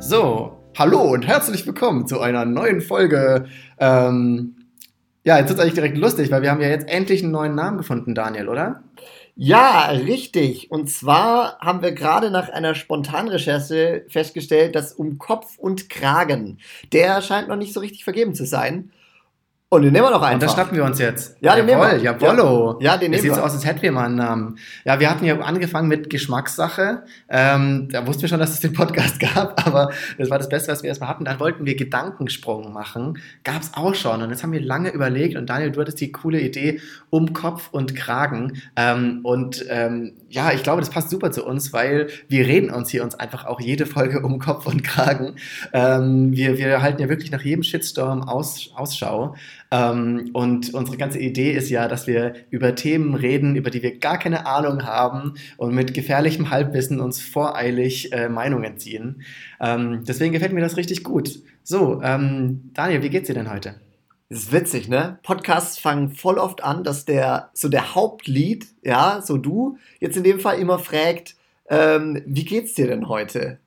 [0.00, 3.46] So, hallo und herzlich willkommen zu einer neuen Folge.
[3.78, 4.56] Ähm,
[5.24, 7.54] ja, jetzt ist es eigentlich direkt lustig, weil wir haben ja jetzt endlich einen neuen
[7.54, 8.82] Namen gefunden, Daniel, oder?
[9.36, 10.70] Ja, richtig.
[10.70, 16.58] Und zwar haben wir gerade nach einer Spontanrecherche festgestellt, dass um Kopf und Kragen,
[16.92, 18.90] der scheint noch nicht so richtig vergeben zu sein.
[19.70, 20.34] Und den nehmen wir doch einfach.
[20.34, 21.36] Und das schnappen wir uns jetzt.
[21.40, 22.12] Ja, den Jawohl, nehmen wir.
[22.12, 22.78] Jawollo.
[22.80, 23.44] Ja, den das nehmen sieht so wir.
[23.44, 24.58] aus, als hätten wir mal einen Namen.
[24.84, 27.02] Ja, wir hatten ja angefangen mit Geschmackssache.
[27.28, 30.70] Ähm, da wussten wir schon, dass es den Podcast gab, aber das war das Beste,
[30.70, 31.24] was wir erstmal hatten.
[31.24, 33.18] Dann wollten wir Gedankensprung machen.
[33.42, 34.22] Gab es auch schon.
[34.22, 35.36] Und jetzt haben wir lange überlegt.
[35.36, 38.60] Und Daniel, du hattest die coole Idee um Kopf und Kragen.
[38.76, 42.90] Ähm, und ähm, ja, ich glaube, das passt super zu uns, weil wir reden uns
[42.90, 45.34] hier uns einfach auch jede Folge um Kopf und Kragen.
[45.72, 49.34] Ähm, wir, wir halten ja wirklich nach jedem Shitstorm aus, Ausschau.
[49.74, 53.98] Ähm, und unsere ganze Idee ist ja, dass wir über Themen reden, über die wir
[53.98, 59.22] gar keine Ahnung haben und mit gefährlichem Halbwissen uns voreilig äh, Meinungen ziehen.
[59.60, 61.40] Ähm, deswegen gefällt mir das richtig gut.
[61.64, 63.74] So, ähm, Daniel, wie geht's dir denn heute?
[64.28, 65.18] Das ist witzig, ne?
[65.24, 70.22] Podcasts fangen voll oft an, dass der, so der Hauptlied, ja, so du, jetzt in
[70.22, 71.34] dem Fall immer fragt,
[71.68, 73.58] ähm, wie geht's dir denn heute?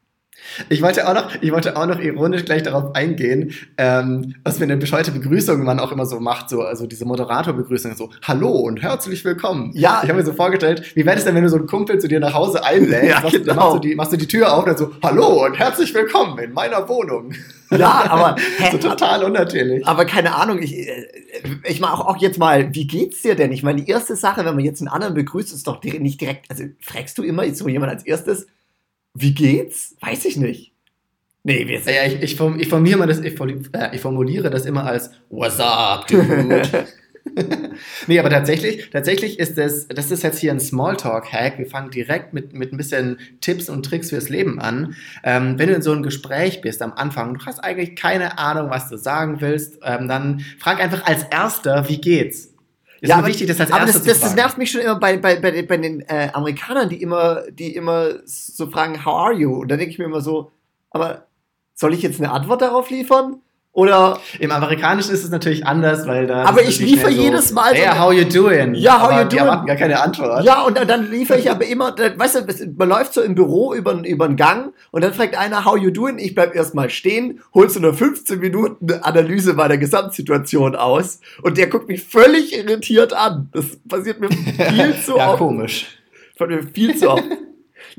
[0.70, 4.64] Ich wollte auch noch, ich wollte auch noch ironisch gleich darauf eingehen, ähm, was für
[4.64, 8.82] eine bescheuerte Begrüßung man auch immer so macht, so, also diese Moderatorbegrüßung, so Hallo und
[8.82, 9.72] herzlich willkommen.
[9.76, 10.02] Ja.
[10.04, 12.08] Ich habe mir so vorgestellt, wie wäre es denn, wenn du so einen Kumpel zu
[12.08, 13.56] dir nach Hause einlädst, Ja, machst, dann genau.
[13.56, 16.38] machst, du die, machst du die Tür auf und dann so Hallo und herzlich willkommen
[16.40, 17.34] in meiner Wohnung.
[17.72, 19.86] Ja, aber, hä, so total unnatürlich.
[19.86, 21.08] aber keine Ahnung, ich, äh,
[21.66, 23.52] ich mache auch, jetzt mal, wie geht's dir denn?
[23.52, 26.50] Ich meine, die erste Sache, wenn man jetzt einen anderen begrüßt, ist doch nicht direkt,
[26.50, 28.48] also fragst du immer so jemand als erstes,
[29.22, 29.96] wie geht's?
[30.02, 30.74] Weiß ich nicht.
[31.44, 31.96] Nee, wir sind.
[31.96, 35.60] Ja, ich, ich, ich, formuliere mal das, ich, äh, ich formuliere das immer als What's
[35.60, 36.88] up, dude?
[38.08, 41.58] nee, aber tatsächlich, tatsächlich ist das, das ist jetzt hier ein Smalltalk-Hack.
[41.58, 44.96] Wir fangen direkt mit, mit ein bisschen Tipps und Tricks fürs Leben an.
[45.24, 48.70] Ähm, wenn du in so einem Gespräch bist am Anfang, du hast eigentlich keine Ahnung,
[48.70, 52.54] was du sagen willst, ähm, dann frag einfach als Erster, wie geht's?
[53.02, 55.18] Ist Ja, aber- wichtig, das als Aber das, das, das nervt mich schon immer bei,
[55.18, 59.34] bei, bei, den- bei den äh, Amerikanern, die immer, die immer so fragen, how are
[59.34, 59.54] you?
[59.62, 60.52] Und da denke ich mir immer so,
[60.90, 61.26] aber
[61.76, 63.42] soll ich jetzt eine Antwort darauf liefern?
[63.78, 66.46] Oder Im Amerikanischen ist es natürlich anders, weil da.
[66.46, 68.74] Aber ich liefere schnell jedes Mal so Hey, how you doing?
[68.74, 69.46] Ja, how aber you Die doing?
[69.48, 70.44] erwarten gar keine Antwort.
[70.44, 73.94] ja, und dann, liefere ich aber immer, weißt du, man läuft so im Büro über,
[74.04, 76.18] über den Gang und dann fragt einer, how you doing?
[76.18, 81.68] Ich bleib erstmal stehen, holst so eine 15 Minuten Analyse meiner Gesamtsituation aus und der
[81.68, 83.50] guckt mich völlig irritiert an.
[83.54, 84.30] Das passiert mir
[84.70, 85.38] viel zu ja, oft.
[85.38, 85.86] komisch.
[86.36, 87.26] Von mir viel zu oft.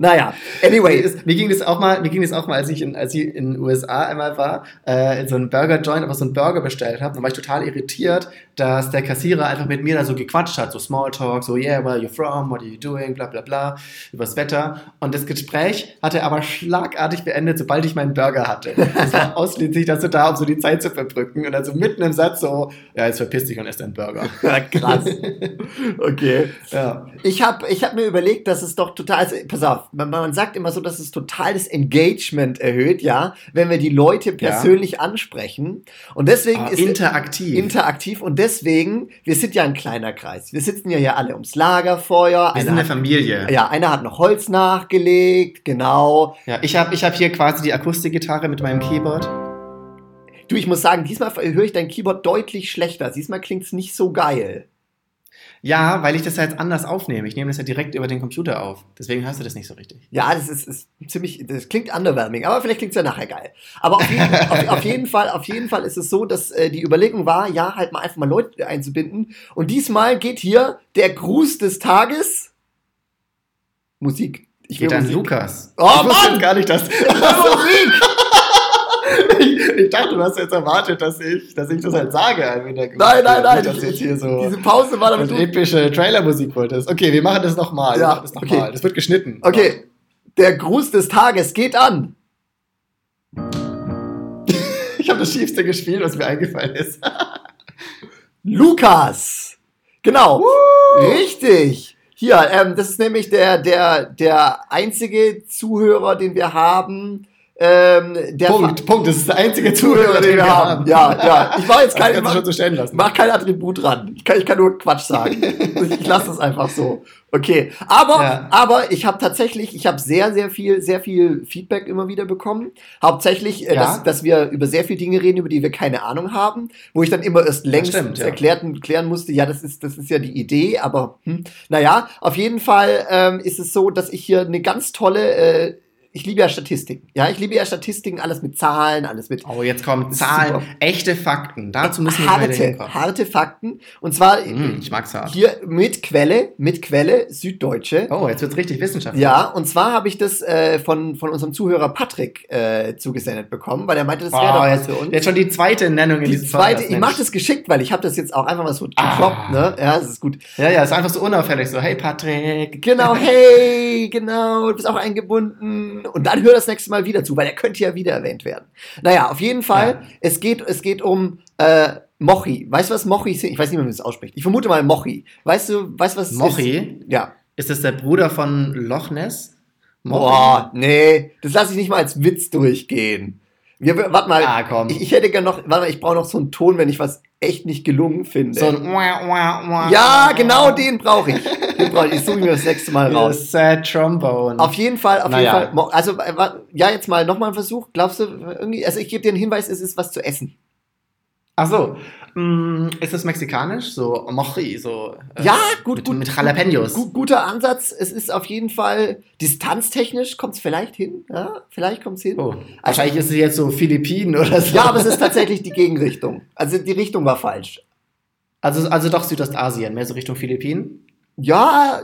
[0.00, 0.32] Naja,
[0.62, 1.04] anyway.
[1.25, 3.34] Mir ging das auch mal, mir ging das auch mal, als ich in, als ich
[3.34, 6.60] in den USA einmal war, äh, in so einem Burger Joint, aber so einen Burger
[6.60, 10.14] bestellt habe, dann war ich total irritiert, dass der Kassierer einfach mit mir da so
[10.14, 13.26] gequatscht hat, so Smalltalk, so yeah, where are you from, what are you doing, bla
[13.26, 13.76] bla bla,
[14.12, 14.81] übers Wetter.
[15.00, 18.75] Und das Gespräch hat er aber schlagartig beendet, sobald ich meinen Burger hatte.
[18.76, 21.44] Es war ausschließlich dazu da, um so die Zeit zu verbrücken.
[21.44, 24.26] Und dann so mitten im Satz so, ja, jetzt verpiss dich und ess deinen Burger.
[24.42, 25.04] Ja, krass.
[25.98, 26.50] Okay.
[26.70, 27.06] Ja.
[27.22, 30.32] Ich habe ich hab mir überlegt, dass es doch total, also, pass auf, man, man
[30.32, 35.00] sagt immer so, dass es total das Engagement erhöht, ja, wenn wir die Leute persönlich
[35.00, 35.84] ansprechen.
[36.15, 37.56] Und deswegen Ah, ist interaktiv.
[37.59, 40.53] interaktiv und deswegen, wir sind ja ein kleiner Kreis.
[40.53, 42.53] Wir sitzen ja hier alle ums Lagerfeuer.
[42.54, 43.47] wir sind eine hat, Familie.
[43.50, 46.37] ja, einer hat noch Holz nachgelegt, genau.
[46.47, 49.28] Ja, ich habe ich hab hier quasi die Akustikgitarre mit meinem Keyboard.
[50.48, 53.10] Du, ich muss sagen, diesmal höre ich dein Keyboard deutlich schlechter.
[53.10, 54.66] Diesmal klingt es nicht so geil.
[55.62, 57.26] Ja, weil ich das ja jetzt anders aufnehme.
[57.26, 58.84] Ich nehme das ja direkt über den Computer auf.
[58.98, 60.06] Deswegen hörst du das nicht so richtig.
[60.10, 63.50] Ja, das ist, ist ziemlich, das klingt underwhelming, aber vielleicht klingt es ja nachher geil.
[63.80, 66.70] Aber auf jeden, auf, auf jeden Fall, auf jeden Fall ist es so, dass äh,
[66.70, 69.34] die Überlegung war, ja, halt mal einfach mal Leute einzubinden.
[69.54, 72.52] Und diesmal geht hier der Gruß des Tages.
[73.98, 74.48] Musik.
[74.68, 75.10] Ich Geht will an.
[75.10, 75.72] Lukas.
[75.78, 76.38] Oh, ich Mann!
[76.38, 76.82] gar nicht, dass.
[76.88, 78.07] Musik!
[79.84, 82.43] Ich, dachte, du hast jetzt erwartet, dass ich, dass ich das halt sage.
[82.65, 82.99] Hintergrund.
[82.99, 83.65] Nein, nein, nein.
[83.65, 85.31] Dass du jetzt hier so Diese Pause war damit.
[85.31, 86.91] und epische Trailermusik wolltest.
[86.91, 87.99] Okay, wir machen das nochmal.
[87.99, 88.55] Ja, wir machen das okay.
[88.55, 88.72] nochmal.
[88.72, 89.39] Das wird geschnitten.
[89.43, 89.84] Okay,
[90.36, 92.15] der Gruß des Tages geht an.
[95.01, 97.01] Ich habe das schiefste gespielt, was mir eingefallen ist.
[98.42, 99.57] Lukas.
[100.03, 100.45] Genau.
[100.98, 101.97] Richtig.
[102.15, 107.27] Hier, ähm, das ist nämlich der, der, der einzige Zuhörer, den wir haben,
[107.60, 108.16] Ähm,
[108.47, 109.09] Punkt, Punkt.
[109.09, 110.87] Das ist der einzige Zuhörer, den wir haben.
[110.87, 111.57] Ja, ja.
[111.59, 114.13] Ich mache jetzt schon mach, so mach kein Attribut dran.
[114.15, 115.43] Ich kann, ich kann nur Quatsch sagen.
[115.91, 117.03] ich lasse das einfach so.
[117.33, 118.49] Okay, aber Ja.
[118.51, 122.71] aber ich habe tatsächlich, ich habe sehr sehr viel sehr viel Feedback immer wieder bekommen.
[123.03, 123.83] Hauptsächlich, äh, Ja.
[123.83, 127.03] dass, dass wir über sehr viele Dinge reden, über die wir keine Ahnung haben, wo
[127.03, 128.27] ich dann immer erst längst stimmt, ja.
[128.27, 132.37] erklären, klären musste, ja, das ist das ist ja die Idee, aber hm, naja, auf
[132.37, 135.75] jeden Fall ähm, ist es so, dass ich hier eine ganz tolle äh,
[136.18, 137.09] ich liebe ja Statistiken.
[137.15, 140.65] Ja, ich liebe ja Statistiken, alles mit Zahlen, alles mit Oh, jetzt kommen Zahlen, super.
[140.80, 141.70] echte Fakten.
[141.70, 142.92] Dazu müssen wir harte, hinkommen.
[142.94, 143.80] harte Fakten.
[144.00, 145.30] Und zwar Mm, ich mag's hart.
[145.32, 148.09] hier mit Quelle, mit Quelle, Süddeutsche.
[148.10, 149.22] Oh, jetzt wird's richtig wissenschaftlich.
[149.22, 153.86] Ja, und zwar habe ich das äh, von, von unserem Zuhörer Patrick äh, zugesendet bekommen,
[153.86, 155.12] weil er meinte, das wäre Oh, doch jetzt, für uns.
[155.12, 157.80] jetzt schon die zweite Nennung in Die diesem zweite, Podcast, ich mache das geschickt, weil
[157.80, 159.10] ich habe das jetzt auch einfach mal so Ah.
[159.12, 159.76] gekloppt, ne?
[159.78, 160.38] Ja, das ist gut.
[160.56, 161.68] Ja, ja, ist einfach so unauffällig.
[161.68, 162.80] So, hey Patrick.
[162.82, 166.06] Genau, hey, genau, du bist auch eingebunden.
[166.13, 168.65] Und dann hör das nächste Mal wieder zu, weil er könnte ja wieder erwähnt werden.
[169.03, 170.09] Naja, auf jeden Fall, Ja.
[170.21, 172.66] es, geht, es geht um äh, Mochi.
[172.71, 173.51] Weißt du, was Mochi sind?
[173.53, 174.34] Ich weiß nicht, wie man das ausspricht.
[174.37, 175.25] Ich vermute mal Mochi.
[175.45, 176.39] Weißt du, weißt du, was es ist?
[176.39, 177.01] Mochi?
[177.09, 177.33] Ja.
[177.57, 179.57] Ist das der Bruder von Loch Ness?
[180.05, 183.41] Boah, nee, das lasse ich nicht mal als Witz durchgehen.
[183.81, 184.89] Wir, warte mal, Ah, komm.
[184.91, 186.99] ich, ich hätte gerne noch, warte mal, ich brauche noch so einen Ton, wenn ich
[186.99, 188.58] was echt nicht gelungen finde.
[188.58, 188.84] So ein
[189.90, 191.42] ja, genau den brauche ich.
[191.78, 192.14] Den brauche ich.
[192.14, 193.50] Ich suche mir das nächste Mal raus.
[193.50, 194.58] Sad Trombone.
[194.58, 195.60] Auf jeden Fall, auf Naja.
[195.60, 195.88] jeden Fall.
[195.92, 196.16] Also,
[196.72, 197.88] ja, jetzt mal nochmal ein Versuch.
[197.92, 200.56] Glaubst du, irgendwie, also ich gebe dir einen Hinweis, es ist was zu essen.
[201.60, 201.97] Ach so.
[202.34, 203.93] Mm, ist das mexikanisch?
[203.93, 205.16] So Mochi, so.
[205.34, 206.16] äh, Ja, gut, mit, gut.
[206.19, 206.95] Mit Jalapenos.
[206.95, 207.91] Gut, guter Ansatz.
[207.91, 211.25] Es ist auf jeden Fall distanztechnisch, kommt es vielleicht hin.
[211.28, 212.39] Ja, vielleicht kommt es hin.
[212.39, 214.77] Oh, wahrscheinlich ist es jetzt so Philippinen oder so.
[214.77, 216.43] Ja, aber es ist tatsächlich die Gegenrichtung.
[216.55, 217.81] Also die Richtung war falsch.
[218.60, 221.07] Also, also doch Südostasien, mehr so Richtung Philippinen.
[221.37, 222.03] Ja,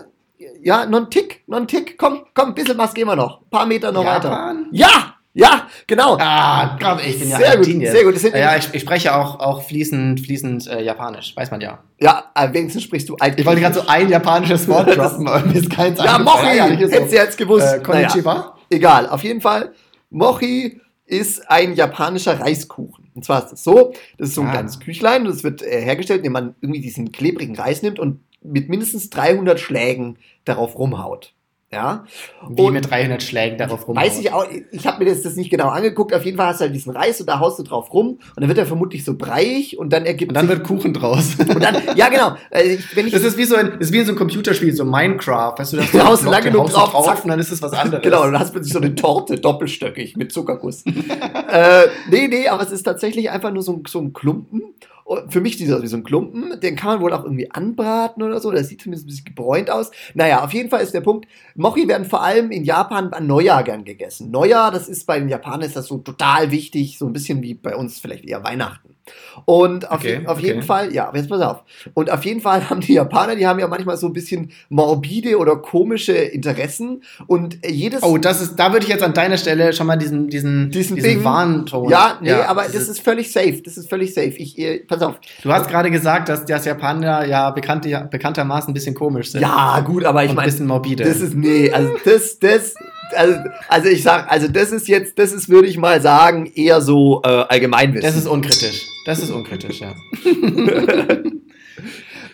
[0.63, 1.97] ja, noch ein Tick, noch ein Tick.
[1.97, 3.41] Komm, komm, ein bisschen was gehen wir noch.
[3.43, 4.31] Ein paar Meter noch weiter.
[4.31, 4.67] Japan?
[4.73, 6.17] Ja, ja, genau.
[6.19, 8.23] Ah, Gott, ich bin ja Sehr gut, sehr gut.
[8.23, 11.81] Ja, nämlich- ich, ich spreche auch, auch fließend, fließend äh, Japanisch, weiß man ja.
[12.01, 13.41] Ja, äh, wenigstens sprichst du eigentlich.
[13.41, 16.19] Ich wollte gerade so ein japanisches Wort droppen, aber mir ist keins Ja.
[16.19, 16.75] Mochi, Ja, so.
[16.75, 17.67] hättest du jetzt gewusst.
[17.75, 18.35] Äh, konnichiwa?
[18.35, 19.73] Naja, egal, auf jeden Fall.
[20.11, 23.11] Mochi ist ein japanischer Reiskuchen.
[23.15, 24.53] Und zwar ist das so, das ist so ein Ah.
[24.53, 28.21] kleines Küchlein und das wird äh, hergestellt, indem man irgendwie diesen klebrigen Reis nimmt und
[28.43, 31.33] mit mindestens 300 Schlägen darauf rumhaut.
[31.75, 32.05] Ja.
[32.49, 33.97] Wie Und- mit 300 Schlägen darauf rum.
[33.97, 36.15] Weiß ich auch, ich habe mir das, das nicht genau angeguckt.
[36.15, 38.21] Auf jeden Fall hast du halt diesen Reis und da haust du drauf rum und
[38.41, 41.35] dann wird er vermutlich so breiig und dann ergibt Und dann wird Kuchen draus.
[41.39, 42.35] und dann, ja genau,
[42.65, 44.73] ich- wenn ich Das ist wie so ein, das ist wie in so ein Computerspiel,
[44.75, 45.55] so Minecraft.
[45.59, 47.25] Weißt du, da haust du lang genug drauf, zack.
[47.25, 48.03] und dann ist es was anderes.
[48.03, 50.85] Genau, dann hast du plötzlich so eine Torte, doppelstöckig mit Zuckerguss.
[51.51, 54.63] äh, nee, nee, aber es ist tatsächlich einfach nur so ein, so ein Klumpen.
[55.05, 56.59] Und für mich sieht das aus wie so ein Klumpen.
[56.61, 58.51] Den kann man wohl auch irgendwie anbraten oder so.
[58.51, 59.91] Das sieht zumindest ein bisschen gebräunt aus.
[60.15, 63.63] Naja, auf jeden Fall ist der Punkt, Mochi werden vor allem in Japan an Neujahr
[63.65, 64.31] gern gegessen.
[64.31, 67.55] Neujahr, das ist bei den Japanern ist das so total wichtig, so ein bisschen wie
[67.55, 68.94] bei uns vielleicht eher Weihnachten.
[69.45, 70.47] Und auf, Okay, je- auf okay.
[70.47, 71.63] jeden Fall, ja, jetzt pass auf.
[71.95, 75.39] Und auf jeden Fall haben die Japaner, die haben ja manchmal so ein bisschen morbide
[75.39, 77.03] oder komische Interessen.
[77.27, 78.03] Und jedes.
[78.03, 80.97] Oh, das ist, da würde ich jetzt an deiner Stelle schon mal diesen, diesen, Diesen
[80.97, 81.23] Ding.
[81.25, 81.91] Warnton.
[81.91, 83.61] Ja, nee, aber das das ist völlig safe.
[83.65, 84.29] Das ist völlig safe.
[84.37, 85.17] Ich, äh, pass auf.
[85.43, 89.41] Du hast gerade gesagt, dass das Japaner ja bekannte, bekanntermaßen ein bisschen komisch sind.
[89.43, 91.05] Ja, gut, aber ich und ein meine, bisschen morbide.
[91.05, 92.75] das ist, nee, also das, das,
[93.15, 96.81] also, also ich sag, also das ist jetzt, das ist, würde ich mal sagen, eher
[96.81, 98.03] so äh, Allgemeinwissen.
[98.03, 98.87] Das ist unkritisch.
[99.07, 99.95] Das ist unkritisch, ja.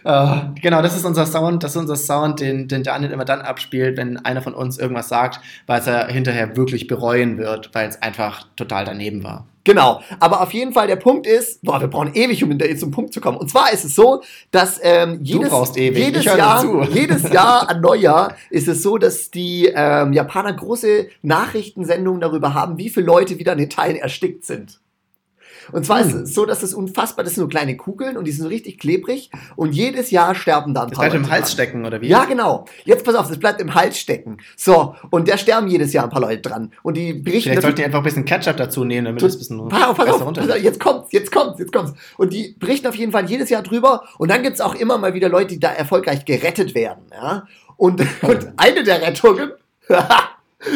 [0.05, 3.43] Äh, genau, das ist unser Sound, das ist unser Sound, den, den Daniel immer dann
[3.43, 7.89] abspielt, wenn einer von uns irgendwas sagt, weil es er hinterher wirklich bereuen wird, weil
[7.89, 9.47] es einfach total daneben war.
[9.65, 13.12] Genau, aber auf jeden Fall der Punkt ist, boah, wir brauchen ewig, um zum Punkt
[13.12, 13.37] zu kommen.
[13.37, 16.81] Und zwar ist es so, dass ähm, jedes, jedes, Jahr, zu.
[16.93, 22.79] jedes Jahr an Neujahr ist es so, dass die ähm, Japaner große Nachrichtensendungen darüber haben,
[22.79, 24.80] wie viele Leute wieder in Italien erstickt sind.
[25.73, 26.23] Und zwar ist Hm.
[26.23, 28.79] es so, dass es unfassbar, das sind so kleine Kugeln und die sind so richtig
[28.79, 31.52] klebrig und jedes Jahr sterben da ein Das paar bleibt im Hals dran.
[31.52, 32.09] stecken, oder wie?
[32.09, 32.64] Ja, genau.
[32.85, 34.38] Jetzt pass auf, das bleibt im Hals stecken.
[34.57, 36.73] So, und da sterben jedes Jahr ein paar Leute dran.
[36.83, 39.38] Und die berichten Vielleicht sollten die einfach ein bisschen Ketchup dazu nehmen, damit es ein
[39.38, 41.93] bisschen Pass auf, pass auf, runter pass auf, jetzt kommt's, jetzt kommt's, jetzt kommt's.
[42.17, 44.05] Und die berichten auf jeden Fall jedes Jahr drüber.
[44.19, 47.05] Und dann gibt's auch immer mal wieder Leute, die da erfolgreich gerettet werden.
[47.12, 47.47] Ja?
[47.76, 49.52] Und, und eine der Rettungen,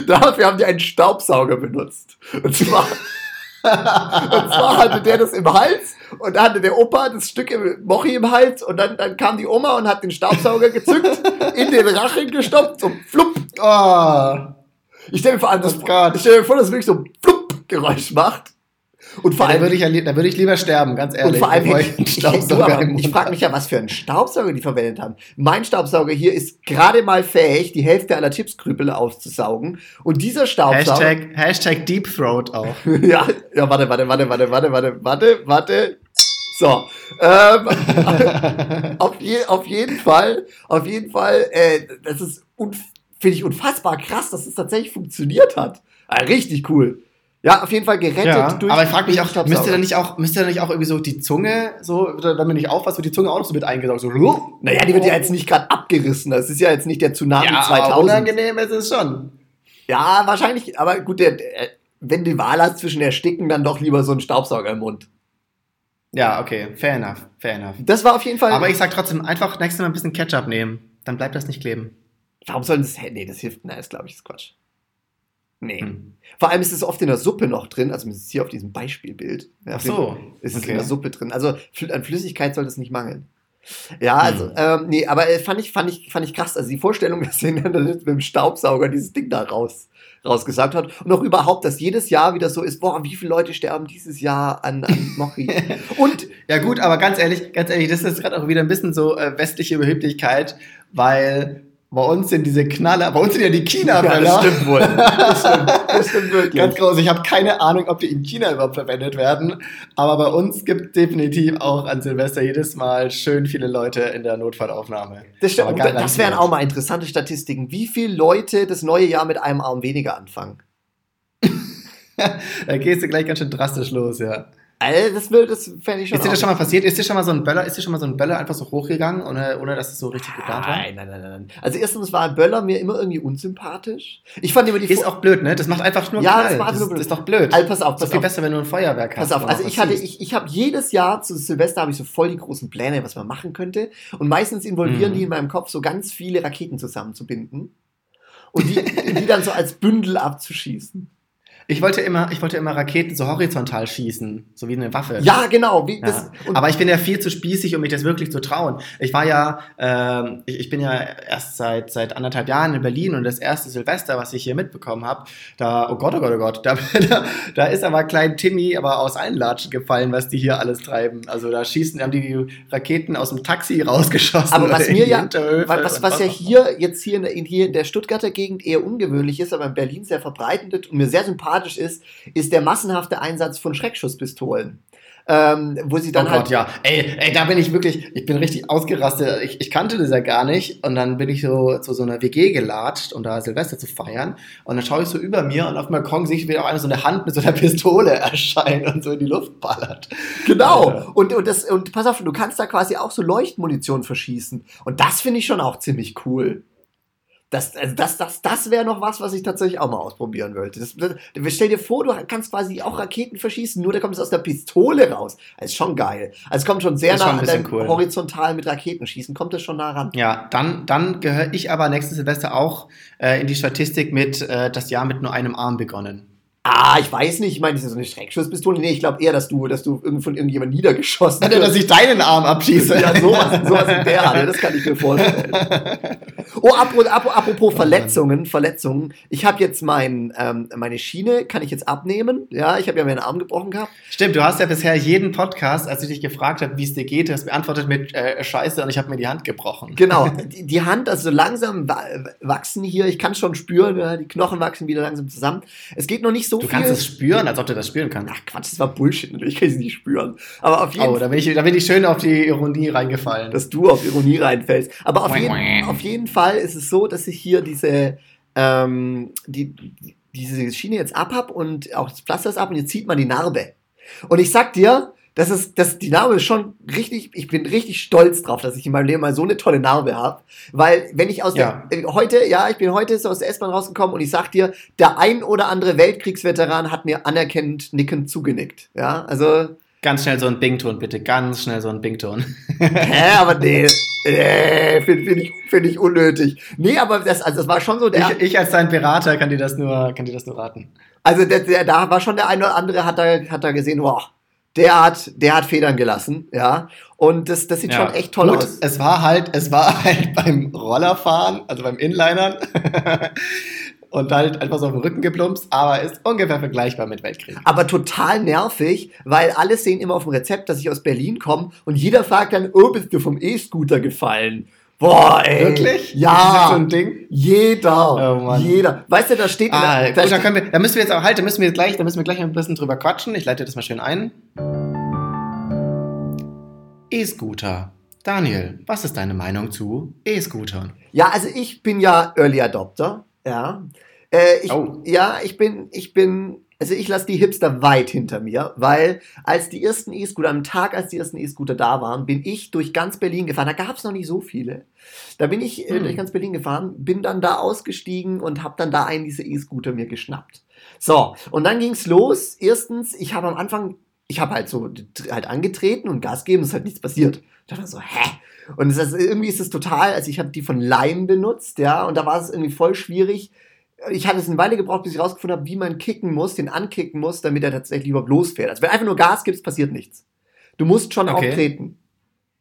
[0.07, 2.17] dafür haben die einen Staubsauger benutzt.
[2.43, 2.87] Und zwar,
[4.35, 7.85] und zwar hatte der das im Hals und da hatte der Opa das Stück im
[7.85, 11.23] Mochi im Hals und dann, dann kam die Oma und hat den Staubsauger gezückt,
[11.55, 13.35] in den Rachen gestopft und flupp.
[13.61, 14.37] Oh,
[15.11, 15.75] Ich stelle mir vor allem das,
[16.15, 18.54] ich stell mir vor, dass es wirklich so ein flupp Geräusch macht.
[19.23, 21.35] Und vor Ja, da allem, würde ich, da würde ich lieber sterben, ganz ehrlich.
[21.35, 24.61] und vor allem ich, ich einen ich, frage mich ja, was für einen Staubsauger die
[24.61, 25.17] verwendet haben.
[25.37, 29.79] Mein Staubsauger hier ist gerade mal fähig, die Hälfte aller Chipskrüppel auszusaugen.
[30.03, 31.09] Und dieser Staubsauger.
[31.09, 32.77] Hashtag, Hashtag Deep Throat auch.
[33.03, 35.99] ja, ja, warte, warte, warte, warte, warte, warte, warte, warte.
[36.59, 36.85] So.
[37.21, 37.69] Ähm,
[38.99, 44.31] auf, je, auf jeden Fall, auf jeden Fall, äh, das ist, finde ich unfassbar krass,
[44.31, 45.83] dass es tatsächlich funktioniert hat.
[46.07, 47.03] Ah, richtig cool.
[47.45, 49.79] Ja, auf jeden Fall gerettet Ja, durch aber ich frage mich auch, müsste da Staubsauger.
[49.79, 52.97] nicht auch, müsste da nicht auch irgendwie so die Zunge, so, wenn man nicht aufpasst,
[52.97, 54.01] wird die Zunge auch noch so mit eingesaugt.
[54.01, 54.11] So,
[54.63, 56.31] Naja, die wird ja jetzt nicht gerade abgerissen.
[56.31, 58.03] Das ist ja jetzt nicht der Tsunami ja, aber 2000.
[58.03, 59.33] unangenehm ist es schon.
[59.87, 61.47] Ja, wahrscheinlich, aber gut, der, der,
[62.01, 65.09] wenn du die Wahl hast zwischen ersticken, dann doch lieber so einen Staubsauger im Mund.
[66.13, 67.75] Ja, okay, fair enough, fair enough.
[67.81, 68.53] Das war auf jeden Fall.
[68.53, 70.79] Aber ich sag trotzdem, einfach nächstes Mal ein bisschen Ketchup nehmen.
[71.05, 71.95] Dann bleibt das nicht kleben.
[72.47, 72.97] warum soll das?
[73.11, 73.67] Nee, das hilft.
[73.67, 74.53] Nein, das glaube ich, ist Quatsch.
[75.61, 75.81] Nee.
[75.81, 76.15] Hm.
[76.39, 78.73] Vor allem ist es oft in der Suppe noch drin, also ist hier auf diesem
[78.73, 79.51] Beispielbild.
[79.67, 80.17] Ja, Ach so.
[80.41, 80.73] Ist es okay.
[80.73, 81.33] in der Suppe drin.
[81.33, 81.57] Also
[81.91, 83.29] an Flüssigkeit soll es nicht mangeln.
[84.01, 84.53] Ja, also, Hm.
[84.57, 86.57] ähm, nee, aber äh, fand ich, fand ich, fand ich krass.
[86.57, 89.89] Also die Vorstellung, dass er mit dem Staubsauger dieses Ding da raus,
[90.25, 91.01] rausgesagt hat.
[91.03, 94.21] Und auch überhaupt, dass jedes Jahr wieder so ist, boah, wie viele Leute sterben dieses
[94.21, 95.51] Jahr an, an Mochi.
[95.97, 98.93] Und Ja gut, aber ganz ehrlich, ganz ehrlich, das ist gerade auch wieder ein bisschen
[98.93, 100.57] so äh, westliche Überheblichkeit,
[100.93, 104.23] weil bei uns sind diese Knaller, bei uns sind ja die China-Böller.
[104.23, 104.81] Ja, das stimmt wohl.
[104.81, 106.55] Das stimmt, das stimmt wirklich.
[106.55, 106.99] Ganz groß.
[106.99, 109.63] Ich habe keine Ahnung, ob die in China überhaupt verwendet werden.
[109.97, 114.37] Aber bei uns gibt definitiv auch an Silvester jedes Mal schön viele Leute in der
[114.37, 115.23] Notfallaufnahme.
[115.41, 115.79] Das, stimmt.
[115.79, 117.71] Das wären auch mal interessante Statistiken.
[117.71, 120.59] Wie viele Leute das neue Jahr mit einem Arm weniger anfangen?
[122.67, 124.47] Da gehst du gleich ganz schön drastisch los, ja.
[124.85, 126.19] Also, das, will- das fände ich schon.
[126.19, 126.85] Ist dir das schon mal passiert?
[126.85, 128.55] Ist dir schon mal so ein Böller, ist dir schon mal so ein Böller einfach
[128.55, 130.77] so hochgegangen, ohne, ohne dass es so richtig geplant war?
[130.77, 131.49] Nein, nein, nein, nein.
[131.63, 134.23] Also erstens war Böller mir immer irgendwie unsympathisch.
[134.41, 135.55] Ich fand immer die Ist auch blöd, ne?
[135.57, 136.49] Das macht einfach nur Ja, Knall.
[136.51, 136.99] das macht das, nur blöd.
[136.99, 137.55] das ist doch blöd.
[137.55, 138.23] Also pass auf, Das ist pass viel auf.
[138.23, 139.31] besser, wenn du ein Feuerwerk hast.
[139.31, 142.05] Pass auf, also ich hatte, ich, ich habe jedes Jahr zu Silvester habe ich so
[142.05, 143.91] voll die großen Pläne, was man machen könnte.
[144.19, 145.17] Und meistens involvieren Mhm.
[145.17, 147.75] die in meinem Kopf so ganz viele Raketen zusammenzubinden.
[148.53, 148.75] Und die,
[149.15, 151.11] die dann so als Bündel abzuschießen.
[151.67, 155.19] Ich wollte immer, ich wollte immer Raketen so horizontal schießen, so wie eine Waffe.
[155.23, 155.87] Ja, genau.
[155.89, 156.07] Wie, Ja.
[156.07, 158.81] das, aber ich bin ja viel zu spießig, um mich das wirklich zu trauen.
[158.99, 163.15] Ich war ja, ähm, ich, ich bin ja erst seit seit anderthalb Jahren in Berlin
[163.15, 165.25] und das erste Silvester, was ich hier mitbekommen habe,
[165.57, 166.77] da, oh Gott, oh Gott, oh Gott, da,
[167.09, 170.81] da, da ist aber klein Timmy aber aus allen Latschen gefallen, was die hier alles
[170.81, 171.23] treiben.
[171.29, 174.53] Also da schießen, haben die Raketen aus dem Taxi rausgeschossen.
[174.53, 175.27] Aber was mir ja,
[175.67, 178.65] was, und was ja hier jetzt hier in, der- in, hier in der Stuttgarter Gegend
[178.67, 182.03] eher ungewöhnlich ist, aber in Berlin sehr verbreitet und mir sehr sympathisch ist,
[182.35, 184.83] ist der massenhafte Einsatz von Schreckschusspistolen.
[185.27, 186.43] Ähm, wo sie dann oh halt.
[186.43, 186.69] Gott, ja.
[186.83, 189.43] Ey, ey, da bin ich wirklich, ich bin richtig ausgerastet.
[189.43, 190.85] Ich, ich kannte das ja gar nicht.
[190.85, 194.37] Und dann bin ich so zu so einer WG gelatscht, um da Silvester zu feiern.
[194.65, 196.79] Und dann schaue ich so über mir und auf dem Balkon sehe ich wieder eine
[196.79, 200.11] so eine Hand mit so einer Pistole erscheinen und so in die Luft ballert.
[200.47, 200.91] Genau.
[200.91, 201.07] Ja.
[201.15, 204.67] Und, und, das, und pass auf, du kannst da quasi auch so Leuchtmunition verschießen.
[204.85, 206.65] Und das finde ich schon auch ziemlich cool.
[207.55, 210.81] Das, also das, das, das wäre noch was, was ich tatsächlich auch mal ausprobieren wollte.
[210.81, 211.15] Das, das,
[211.55, 214.39] stell dir vor, du kannst quasi auch Raketen verschießen, nur da kommt es aus der
[214.39, 215.37] Pistole raus.
[215.57, 216.33] Das ist schon geil.
[216.51, 217.87] Also es kommt schon sehr nah an deinem cool.
[217.87, 220.11] horizontal mit Raketen schießen, kommt das schon nah ran.
[220.15, 224.73] Ja, dann, dann gehöre ich aber nächstes Silvester auch äh, in die Statistik mit äh,
[224.73, 226.34] das Jahr mit nur einem Arm begonnen.
[226.67, 228.81] Ah, ich weiß nicht, ich meine, das ist so eine Schreckschusspistole.
[228.81, 232.23] Nee, ich glaube eher, dass du, dass du von irgendjemand niedergeschossen Oder dass ich deinen
[232.23, 232.99] Arm abschieße.
[232.99, 235.53] Ja, sowas, sowas in der Art, ja, das kann ich mir vorstellen.
[236.63, 239.13] Oh, apropos, Verletzungen, Verletzungen.
[239.29, 242.47] Ich habe jetzt mein, ähm, meine Schiene, kann ich jetzt abnehmen.
[242.49, 243.91] Ja, ich habe ja meinen Arm gebrochen gehabt.
[244.09, 247.05] Stimmt, du hast ja bisher jeden Podcast, als ich dich gefragt habe, wie es dir
[247.05, 249.95] geht, hast beantwortet mit äh, Scheiße und ich habe mir die Hand gebrochen.
[249.97, 252.05] Genau, die, die Hand, also so langsam wa-
[252.41, 255.61] wachsen hier, ich kann schon spüren, ja, die Knochen wachsen wieder langsam zusammen.
[255.97, 256.69] Es geht noch nicht so Du viel.
[256.71, 258.33] kannst es spüren, als ob du das spüren kannst.
[258.35, 260.37] Ach Quatsch, das war Bullshit, natürlich kann ich es nicht spüren.
[260.61, 261.21] Aber auf jeden Oh, Fall.
[261.21, 263.51] da bin, ich, da bin ich schön auf die Ironie reingefallen.
[263.51, 264.91] dass du auf Ironie reinfällst.
[265.05, 268.19] Aber auf, jeden, auf jeden Fall ist es so, dass ich hier diese,
[268.55, 269.75] ähm, die,
[270.35, 273.25] diese Schiene jetzt abhab und auch das Pflaster ist ab und jetzt zieht man die
[273.25, 273.75] Narbe.
[274.29, 278.01] Und ich sag dir, das ist, das, die Narbe ist schon richtig, ich bin richtig
[278.01, 280.43] stolz drauf, dass ich in meinem Leben mal so eine tolle Narbe habe.
[280.73, 281.83] Weil, wenn ich aus Ja.
[281.91, 284.53] der, äh, heute, ja, ich bin heute so aus der S-Bahn rausgekommen und ich sag
[284.53, 288.91] dir, der ein oder andere Weltkriegsveteran hat mir anerkennend nickend zugenickt.
[288.95, 289.71] Ja, also,
[290.03, 291.19] Ganz schnell so ein Bington, bitte.
[291.19, 292.45] Ganz schnell so ein Bington.
[292.79, 293.87] Hä, aber nee,
[294.27, 296.63] äh, finde find ich, find ich unnötig.
[296.77, 299.49] Nee, aber das, also das war schon so der, Ich, ich als dein Berater kann
[299.51, 300.89] dir das nur, kann dir das nur raten.
[301.23, 303.99] also der, der, da war schon der eine oder andere hat da, hat da gesehen,
[303.99, 304.31] boah,
[304.77, 306.89] der hat, der hat Federn gelassen, ja.
[307.17, 308.07] Und das, das sieht Ja.
[308.07, 308.79] schon echt toll Gut, aus.
[308.81, 312.57] Es war halt, es war halt beim Rollerfahren, also beim Inlinern.
[314.11, 317.57] und halt einfach so auf den Rücken geplumpst, aber ist ungefähr vergleichbar mit Weltkrieg.
[317.65, 321.71] Aber total nervig, weil alle sehen immer auf dem Rezept, dass ich aus Berlin komme
[321.85, 324.69] und jeder fragt dann, oh, bist du vom E-Scooter gefallen?
[325.05, 325.67] Boah, ey.
[325.67, 326.15] Wirklich?
[326.15, 326.33] Ja.
[326.33, 327.27] Ist das so ein Ding?
[327.29, 328.15] Jeder.
[328.15, 328.63] Oh, Mann.
[328.63, 329.05] jeder.
[329.09, 329.73] Weißt du, da steht.
[329.73, 331.61] Ah, gut, da da, steht können wir, da müssen wir jetzt auch halt, da müssen
[331.61, 333.35] wir gleich, da müssen wir gleich ein bisschen drüber quatschen.
[333.35, 334.31] Ich leite das mal schön ein.
[337.11, 337.93] E-Scooter.
[338.23, 340.95] Daniel, was ist deine Meinung zu E-Scootern?
[341.13, 343.25] ja, also ich bin ja Early Adopter.
[343.47, 343.83] Ja.
[344.31, 345.03] Äh, ich, Oh.
[345.05, 346.65] Ja, ich bin, ich bin.
[346.85, 350.93] Also ich lasse die Hipster weit hinter mir, weil als die ersten E-Scooter, am Tag,
[350.93, 353.69] als die ersten E-Scooter da waren, bin ich durch ganz Berlin gefahren.
[353.69, 354.85] Da gab es noch nicht so viele.
[355.39, 356.03] Da bin ich äh, Hm.
[356.03, 359.93] durch ganz Berlin gefahren, bin dann da ausgestiegen und habe dann da einen dieser E-Scooter
[359.93, 360.63] mir geschnappt.
[360.99, 362.55] So, und dann ging's los.
[362.61, 363.95] Erstens, ich habe am Anfang,
[364.29, 364.93] ich habe halt so
[365.31, 367.39] halt angetreten und Gas gegeben, es ist halt nichts passiert.
[367.67, 368.29] Ich dachte so, hä?
[368.77, 372.05] Und es ist, irgendwie ist es total, also ich habe die von Lime benutzt, ja,
[372.05, 373.53] und da war es irgendwie voll schwierig.
[374.11, 376.69] Ich hatte es eine Weile gebraucht, bis ich rausgefunden habe, wie man kicken muss, den
[376.69, 378.71] ankicken muss, damit er tatsächlich überhaupt losfährt.
[378.71, 380.27] Also wenn einfach nur Gas gibst, passiert nichts.
[380.77, 381.51] Du musst schon Okay.
[381.51, 381.99] auch treten.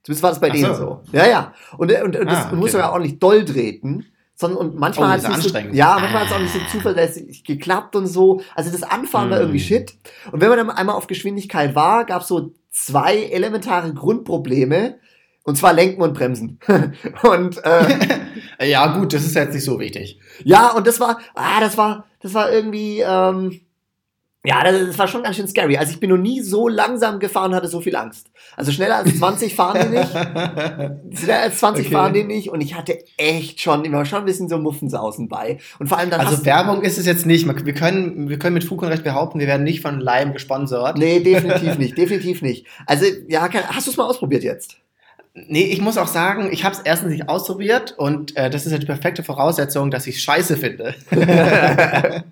[0.03, 1.01] Zumindest war das bei Ach denen so.
[1.11, 1.17] so.
[1.17, 1.53] Ja, ja.
[1.77, 2.83] Und, und, und, das, Ah, und musst okay.
[2.83, 4.05] sogar ordentlich doll treten.
[4.35, 5.75] Sondern, und manchmal Oh, hat es nicht so, anstrengend.
[5.75, 8.41] ja, manchmal hat es auch nicht so zuverlässig geklappt und so.
[8.55, 9.43] Also das Anfahren war Hm.
[9.43, 9.93] irgendwie shit.
[10.31, 14.97] Und wenn man dann einmal auf Geschwindigkeit war, gab es so zwei elementare Grundprobleme.
[15.43, 16.59] Und zwar Lenken und Bremsen.
[17.23, 17.85] und äh,
[18.63, 20.19] Ja, gut, das ist jetzt nicht so wichtig.
[20.43, 23.61] ja, und das war, ah, das war, das war irgendwie, ähm,
[24.45, 25.77] ja, das, das war schon ganz schön scary.
[25.77, 28.29] Also ich bin noch nie so langsam gefahren und hatte so viel Angst.
[28.57, 31.17] Also schneller als 20 fahren die nicht.
[31.17, 31.93] Schneller als 20 Okay.
[31.95, 32.49] fahren die nicht.
[32.49, 35.59] Und ich hatte echt schon, immer schon ein bisschen so Muffensausen bei.
[35.79, 37.47] Und vor allem dann Also Werbung ist es jetzt nicht.
[37.65, 40.97] Wir können, wir können mit Fug und Recht behaupten, wir werden nicht von Lime gesponsert.
[40.97, 42.67] Nee, definitiv nicht, definitiv nicht.
[42.85, 44.75] Also, ja, hast du es mal ausprobiert jetzt?
[45.35, 48.71] Nee, ich muss auch sagen, ich habe es erstens nicht ausprobiert und äh, das ist
[48.71, 50.93] ja die perfekte Voraussetzung, dass ich scheiße finde.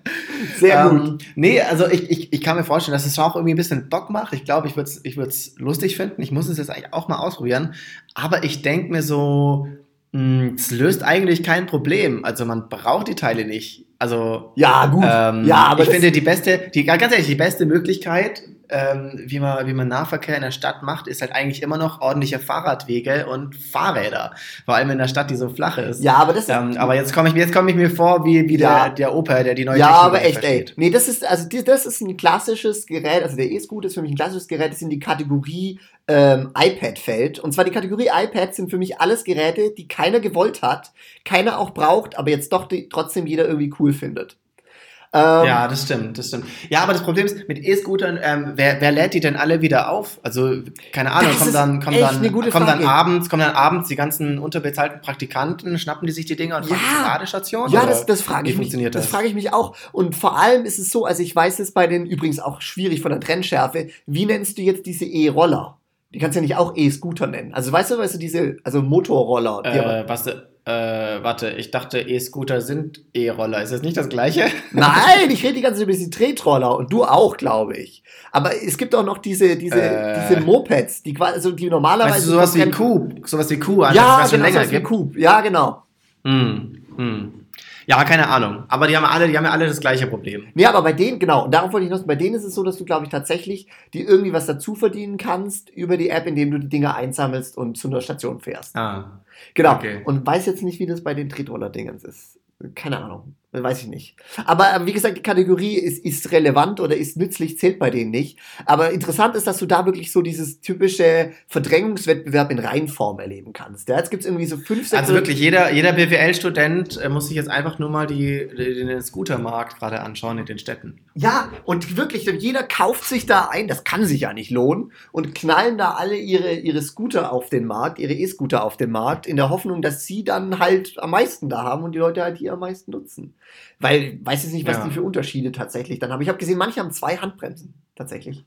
[0.58, 0.98] Sehr gut.
[1.00, 3.88] Ähm, nee, also ich, ich, ich kann mir vorstellen, dass es auch irgendwie ein bisschen
[3.88, 4.32] Bock macht.
[4.34, 6.22] Ich glaube, ich würde es ich würd's lustig finden.
[6.22, 7.74] Ich muss es jetzt eigentlich auch mal ausprobieren.
[8.14, 9.66] Aber ich denke mir so,
[10.12, 12.24] mh, es löst eigentlich kein Problem.
[12.24, 13.84] Also man braucht die Teile nicht.
[13.98, 15.04] Also Ja, gut.
[15.04, 19.38] ähm, ja, aber ich finde die beste, die ganz ehrlich, die beste Möglichkeit, ähm, wie
[19.38, 23.26] man wie man Nahverkehr in der Stadt macht, ist halt eigentlich immer noch ordentliche Fahrradwege
[23.26, 24.32] und Fahrräder.
[24.64, 26.02] Vor allem in der Stadt, die so flach ist.
[26.02, 26.50] ja, aber das ist.
[26.50, 28.84] Ähm, aber jetzt komme ich, mir- jetzt komme ich mir vor wie, wie Ja.
[28.84, 30.42] der, der Opa, der die neue ja, Technik aber echt, ey.
[30.42, 30.74] versteht.
[30.76, 34.02] Nee, das ist, also die, das ist ein klassisches Gerät, also der E-Scooter ist für
[34.02, 37.38] mich ein klassisches Gerät, das in die Kategorie ähm, iPad fällt.
[37.38, 40.92] Und zwar die Kategorie iPad sind für mich alles Geräte, die keiner gewollt hat,
[41.24, 44.36] keiner auch braucht, aber jetzt doch die, trotzdem jeder irgendwie cool findet.
[45.14, 46.46] Ähm, Ja, das stimmt, das stimmt.
[46.70, 49.90] Ja, aber das Problem ist, mit E-Scootern, ähm, wer, wer lädt die denn alle wieder
[49.90, 50.18] auf?
[50.22, 53.96] Also, keine Ahnung, Das kommen dann, kommen dann, kommen dann abends, kommen dann abends die
[53.96, 56.96] ganzen unterbezahlten Praktikanten, schnappen die sich die Dinger und fahren Ja.
[57.02, 57.70] zur Ladestation?
[57.70, 58.68] Ja, das, das frage ich mich.
[58.68, 59.10] funktioniert Das das?
[59.10, 59.76] frage ich mich auch.
[59.92, 63.02] Und vor allem ist es so, also ich weiß es bei den übrigens auch schwierig
[63.02, 63.88] von der Trennschärfe.
[64.06, 65.76] Wie nennst du jetzt diese E-Roller?
[66.14, 67.54] Die kannst du ja nicht auch E-Scooter nennen.
[67.54, 69.62] Also weißt du, weißt du, diese, also Motorroller.
[69.64, 70.26] Die Äh, was,
[70.64, 70.70] äh,
[71.22, 73.62] warte, ich dachte, E-Scooter sind E-Roller.
[73.62, 74.46] Ist das nicht das gleiche?
[74.72, 78.02] nein, ich rede die ganze Zeit über diese Tretroller und du auch, glaube ich.
[78.30, 80.20] Aber es gibt auch noch diese, diese, Äh.
[80.28, 82.14] diese Mopeds, die quasi, also die normalerweise.
[82.14, 84.74] Weißt du, sowas wie Coop, sowas wie Kuh, also Ja, was genau, länger sowas wie
[84.76, 84.86] gibt.
[84.86, 85.16] Coop.
[85.16, 85.82] Ja, genau.
[86.24, 87.41] Hm, hm.
[87.92, 88.64] Ja, keine Ahnung.
[88.68, 90.46] Aber die haben alle, die haben ja alle das gleiche Problem.
[90.54, 92.62] Nee, aber bei denen, genau, und darauf wollte ich noch, bei denen ist es so,
[92.62, 96.52] dass du, glaube ich, tatsächlich dir irgendwie was dazu verdienen kannst über die App, indem
[96.52, 98.74] du die Dinger einsammelst und zu einer Station fährst.
[98.76, 99.20] Ah.
[99.52, 99.74] Genau.
[99.74, 100.00] Okay.
[100.06, 102.38] Und weiß jetzt nicht, wie das bei den Tretroller-Dingens ist.
[102.74, 103.34] Keine Ahnung.
[103.54, 104.16] Weiß ich nicht.
[104.46, 108.10] Aber äh, wie gesagt, die Kategorie ist, ist relevant oder ist nützlich, zählt bei denen
[108.10, 108.38] nicht.
[108.64, 113.90] Aber interessant ist, dass du da wirklich so dieses typische Verdrängungswettbewerb in Reinform erleben kannst.
[113.90, 115.02] Ja, jetzt gibt es irgendwie so fünf, sechs.
[115.02, 119.78] Also wirklich, jeder, jeder BWL-Student äh, muss sich jetzt einfach nur mal die, den Scootermarkt
[119.78, 121.00] gerade anschauen in den Städten.
[121.14, 125.34] Ja, und wirklich, jeder kauft sich da ein, das kann sich ja nicht lohnen, und
[125.34, 129.36] knallen da alle ihre, ihre Scooter auf den Markt, ihre E-Scooter auf den Markt, in
[129.36, 132.50] der Hoffnung, dass sie dann halt am meisten da haben und die Leute halt die
[132.50, 133.34] am meisten nutzen.
[133.78, 134.84] Weil, weiß jetzt nicht, was Ja.
[134.84, 136.22] die für Unterschiede tatsächlich dann haben.
[136.22, 138.44] Ich habe gesehen, manche haben zwei Handbremsen, tatsächlich.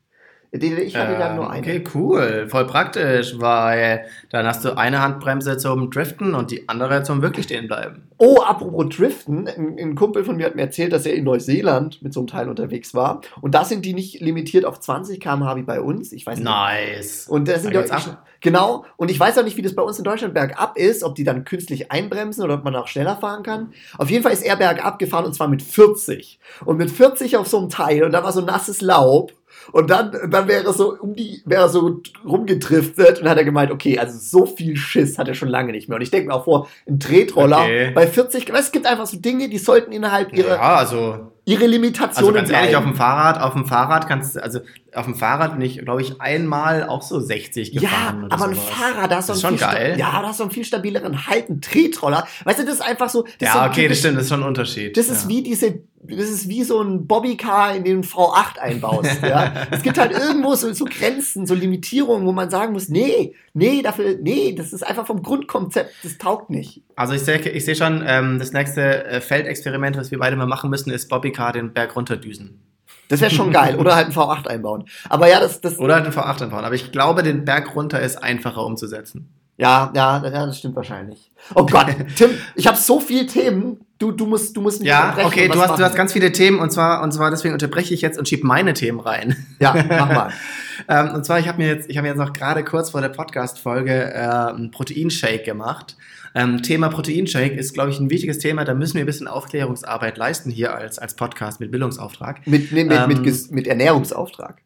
[0.59, 1.61] Ich hatte dann nur Ähm, eine.
[1.61, 2.47] Okay, cool.
[2.49, 7.45] Voll praktisch, weil dann hast du eine Handbremse zum Driften und die andere zum wirklich
[7.45, 8.03] stehen bleiben.
[8.17, 12.01] Oh, apropos Driften, ein, ein Kumpel von mir hat mir erzählt, dass er in Neuseeland
[12.01, 13.21] mit so einem Teil unterwegs war.
[13.41, 16.13] Und da sind die nicht limitiert auf 20 km/h wie bei uns.
[16.13, 16.45] Ich weiß nicht.
[16.45, 17.27] Nice.
[17.27, 18.85] Und das sind Da ja, genau.
[18.95, 21.25] Und ich weiß auch nicht, wie das bei uns in Deutschland bergab ist, ob die
[21.25, 23.73] dann künstlich einbremsen oder ob man auch schneller fahren kann.
[23.97, 26.39] Auf jeden Fall ist er bergab gefahren und zwar mit 40.
[26.63, 29.33] Und mit 40 auf so einem Teil und da war so nasses Laub.
[29.71, 33.71] Und dann, dann wäre er so um die, wäre so rumgedriftet und hat er gemeint,
[33.71, 35.95] okay, also so viel Schiss hat er schon lange nicht mehr.
[35.97, 37.91] Und ich denke mir auch vor, ein Tretroller Okay.
[37.93, 41.61] bei 40, weißt, es gibt einfach so Dinge, die sollten innerhalb ihrer, Ja, also, ihre
[41.63, 44.59] also Limitationen ganz ehrlich, auf dem Fahrrad, auf dem Fahrrad kannst du, also
[44.95, 48.23] auf dem Fahrrad bin ich, glaube ich, einmal auch so 60 Ja, gefahren.
[48.25, 48.69] oder aber ein sowas.
[48.69, 49.95] Fahrrad, da hast du Das ist einen schon viel geil.
[49.99, 52.27] Ja, da hast du einen viel stabileren Halt, einen Tretroller.
[52.43, 53.23] Weißt du, das ist einfach so.
[53.23, 54.97] Das ist so Ja, ein okay, das typisch- stimmt, das ist schon ein Unterschied.
[54.97, 55.29] Das ist ja.
[55.29, 59.09] wie diese, das ist wie so ein Bobbycar in den V8 einbaust.
[59.21, 59.53] ja.
[59.71, 63.81] Es gibt halt irgendwo so, so Grenzen, so Limitierungen, wo man sagen muss, nee, nee,
[63.81, 66.83] dafür, nee, das ist einfach vom Grundkonzept, das taugt nicht.
[66.95, 70.45] Also ich sehe ich seh schon, ähm, das nächste äh, Feldexperiment, was wir beide mal
[70.47, 72.61] machen müssen, ist Bobbycar den Berg runterdüsen.
[73.09, 73.75] Das wäre schon geil.
[73.75, 74.85] Oder halt ein V8 einbauen.
[75.09, 76.65] Aber ja, das, das, Oder halt einen V8 anbauen.
[76.65, 79.29] Aber ich glaube, den Berg runter ist einfacher umzusetzen.
[79.57, 81.31] ja, ja, ja, das stimmt wahrscheinlich.
[81.53, 83.79] Oh Gott, Tim, ich habe so viele Themen.
[83.97, 86.11] Du, du musst, du musst mich Ja, unterbrechen okay, und du hast, du hast ganz
[86.11, 89.45] viele Themen und zwar, und zwar deswegen unterbreche ich jetzt und schiebe meine Themen rein.
[89.59, 90.29] Ja, mach mal.
[90.89, 92.99] ähm, und zwar, ich habe mir jetzt, ich habe mir jetzt noch gerade kurz vor
[92.99, 95.95] der Podcast-Folge äh, einen Proteinshake gemacht.
[96.35, 98.65] Ähm, Thema Proteinshake ist, glaube ich, ein wichtiges Thema.
[98.65, 102.45] Da müssen wir ein bisschen Aufklärungsarbeit leisten hier als, als Podcast mit Bildungsauftrag.
[102.45, 104.61] Mit, mit, Ähm, mit, mit Ernährungsauftrag.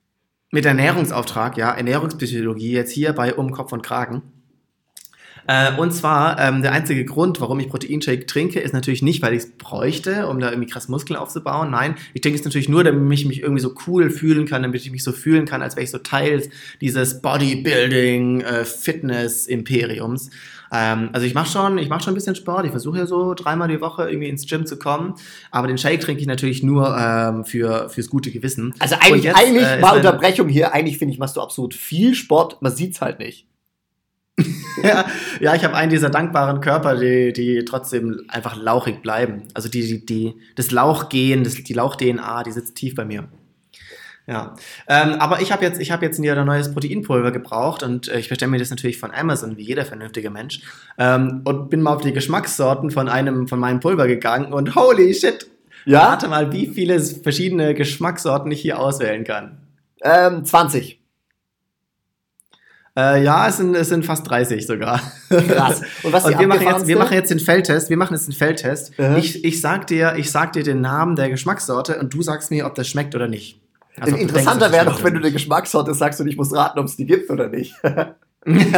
[0.52, 4.24] Mit Ernährungsauftrag, ja, Ernährungspsychologie, jetzt hier bei Um Kopf und Kragen.
[5.52, 9.34] Äh, und zwar, ähm, der einzige Grund, warum ich Proteinshake trinke, ist natürlich nicht, weil
[9.34, 11.72] ich es bräuchte, um da irgendwie krass Muskeln aufzubauen.
[11.72, 14.80] Nein, ich trinke es natürlich nur, damit ich mich irgendwie so cool fühlen kann, damit
[14.82, 16.48] ich mich so fühlen kann, als wäre ich so Teil
[16.82, 20.30] dieses Bodybuilding, äh, Fitness-Imperiums.
[20.72, 22.66] Ähm, also ich mache schon, ich mache schon ein bisschen Sport.
[22.66, 25.16] Ich versuche ja so dreimal die Woche irgendwie ins Gym zu kommen.
[25.50, 28.76] Aber den Shake trinke ich natürlich nur ähm, für fürs gute Gewissen.
[28.78, 32.14] Also eigentlich, jetzt, eigentlich äh, mein- Unterbrechung hier, eigentlich finde ich, machst du absolut viel
[32.14, 33.49] Sport, man sieht's halt nicht.
[34.84, 35.06] Ja,
[35.40, 39.44] ja, ich habe einen dieser dankbaren Körper, die, die trotzdem einfach lauchig bleiben.
[39.54, 43.28] Also die, die, die, das Lauchgehen, das, die Lauch-DNA, die sitzt tief bei mir.
[44.30, 44.54] Ja,
[44.88, 48.30] ähm, aber ich habe jetzt, ich habe jetzt ein neues Proteinpulver gebraucht und äh, ich
[48.30, 50.62] bestelle mir das natürlich von Amazon, wie jeder vernünftige Mensch.
[51.00, 55.16] Ähm, und bin mal auf die Geschmackssorten von einem von meinen Pulver gegangen und holy
[55.16, 55.50] shit!
[55.86, 56.10] Ja?
[56.10, 59.58] Rate mal, wie viele verschiedene Geschmackssorten ich hier auswählen kann.
[60.04, 60.99] Ähm, 20.
[63.00, 65.02] Äh, ja, es sind, es sind fast 30 sogar.
[65.30, 65.82] Krass.
[66.04, 67.90] Und was Und wir machen, jetzt, wir machen jetzt den Feldtest.
[67.90, 68.98] Wir machen jetzt den Feldtest.
[69.00, 69.16] Mhm.
[69.18, 72.66] Ich, ich, sag dir, ich sag dir den Namen der Geschmackssorte und du sagst mir,
[72.66, 73.62] ob das schmeckt oder nicht.
[74.00, 76.96] Also, Interessanter wäre doch, wenn du eine Geschmackssorte sagst und ich muss raten, ob es
[76.96, 77.76] die gibt oder nicht.
[77.84, 78.76] oder nicht.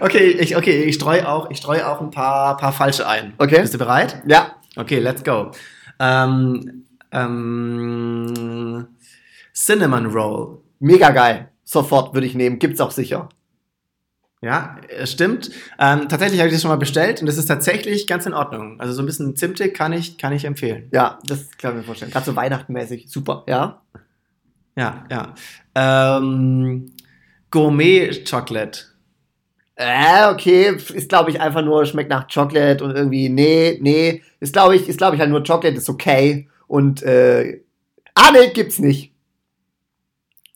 [0.00, 3.32] okay, ich, okay, ich streue auch, ich streue auch ein paar, paar falsche ein.
[3.38, 3.60] Okay.
[3.60, 4.22] Bist du bereit?
[4.26, 4.52] ja.
[4.78, 5.52] Okay, let's go.
[5.98, 8.86] Ähm, ähm,
[9.54, 10.58] Cinnamon Roll.
[10.80, 11.48] Mega geil.
[11.64, 12.58] Sofort würde ich nehmen.
[12.58, 13.30] Gibt's auch sicher.
[14.42, 15.50] Ja, es stimmt.
[15.78, 18.78] Ähm, tatsächlich habe ich das schon mal bestellt und das ist tatsächlich ganz in Ordnung.
[18.80, 20.88] Also so ein bisschen zimtig kann ich, kann ich empfehlen.
[20.92, 22.10] Ja, das kann ich mir vorstellen.
[22.10, 23.06] Gerade so Weihnachtenmäßig.
[23.08, 23.44] Super.
[23.48, 23.82] Ja.
[24.76, 25.34] Ja, ja.
[25.74, 26.92] Ähm,
[27.50, 28.80] Gourmet Chocolate.
[29.76, 30.76] Äh, okay.
[30.76, 34.22] Ist, glaube ich, einfach nur, schmeckt nach Chocolate und irgendwie, nee, nee.
[34.40, 36.48] Ist, glaube ich, ist, glaube ich, halt nur Chocolate, ist okay.
[36.66, 37.62] Und, äh,
[38.14, 39.12] ah, nee, gibt's nicht.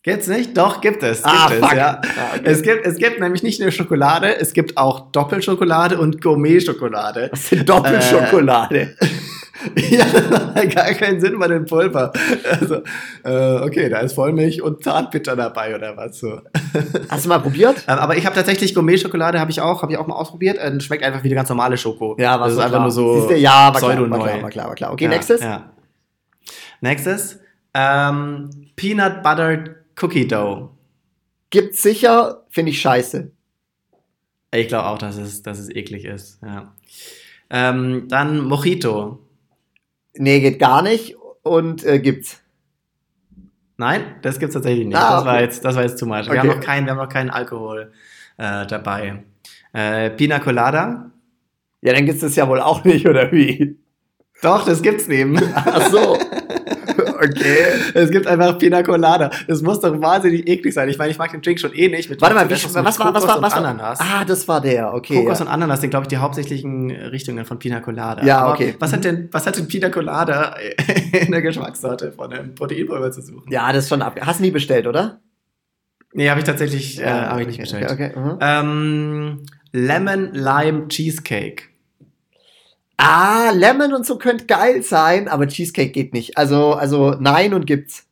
[0.03, 0.57] Gibt's nicht?
[0.57, 1.23] Doch, gibt es.
[1.23, 1.77] Gibt Ah, es, fuck.
[1.77, 2.01] ja.
[2.03, 2.43] Ah, okay.
[2.45, 7.29] Es gibt, es gibt nämlich nicht nur Schokolade, es gibt auch Doppelschokolade und Gourmet-Schokolade.
[7.31, 8.97] Was ist denn Doppelschokolade?
[9.91, 12.15] ja, das macht gar keinen Sinn bei dem Pulver.
[12.51, 12.77] Also,
[13.25, 16.41] äh, okay, da ist Vollmilch und Zartbitter dabei oder was so.
[17.11, 17.85] Hast du mal probiert?
[17.87, 20.57] Ähm, aber ich habe tatsächlich Gourmet-Schokolade, habe ich auch, habe ich auch mal ausprobiert.
[20.57, 22.17] Äh, schmeckt einfach wie die ganz normale Schoko.
[22.19, 24.51] Ja, was das ist einfach nur so Siehst du, ja, war klar, war klar, war
[24.51, 24.93] klar, war klar.
[24.95, 25.43] Okay, ja, nächstes.
[25.43, 25.71] Ja.
[26.81, 27.39] Nächstes.
[27.75, 29.59] Ähm, Peanut Butter
[30.01, 30.71] Cookie Dough.
[31.51, 33.31] Gibt's sicher, finde ich scheiße.
[34.53, 36.41] Ich glaube auch, dass es, dass es eklig ist.
[36.43, 36.75] Ja.
[37.51, 39.19] Ähm, dann Mojito.
[40.15, 41.17] Nee, geht gar nicht.
[41.43, 42.41] Und äh, gibt's.
[43.77, 44.97] Nein, das gibt's tatsächlich nicht.
[44.97, 45.45] Ah, das, war okay.
[45.45, 46.27] jetzt, das war jetzt too much.
[46.27, 46.39] Wir, Okay.
[46.39, 47.93] haben noch keinen, wir haben noch keinen Alkohol
[48.37, 49.25] äh, dabei.
[49.73, 51.11] Äh, Pina Colada.
[51.81, 53.79] Ja, dann gibt's das ja wohl auch nicht, oder wie?
[54.43, 55.39] Doch, das gibt's neben.
[55.55, 56.19] Ach so.
[57.23, 57.57] okay.
[57.95, 59.31] Es gibt einfach Pina Colada.
[59.47, 60.89] Das muss doch wahnsinnig eklig sein.
[60.89, 62.11] Ich meine, ich mag den Drink schon eh nicht.
[62.11, 63.57] Mit Warte mal, wie, was war, was war, was war?
[63.57, 64.01] Ananas.
[64.01, 65.15] Ah, das war der, okay.
[65.15, 65.45] Kokos ja.
[65.45, 68.25] und Ananas sind, glaube ich, die hauptsächlichen Richtungen von Pina Colada.
[68.25, 68.75] Ja, Aber okay.
[68.79, 70.57] Was hat denn, was hat denn Pina Colada
[71.13, 73.51] in der Geschmackssorte von einem Proteinpulver zu suchen?
[73.51, 74.19] ja, das ist schon ab.
[74.21, 75.21] Hast du nie bestellt, oder?
[76.13, 77.91] Nee, habe ich tatsächlich äh, hab ich nicht okay, bestellt.
[77.91, 78.21] Okay, okay.
[78.21, 78.39] mhm.
[78.41, 81.70] Ähm, Lemon Lime Cheesecake.
[83.03, 86.37] Ah, Lemon und so könnte geil sein, aber Cheesecake geht nicht.
[86.37, 88.07] Also, also nein und gibt's.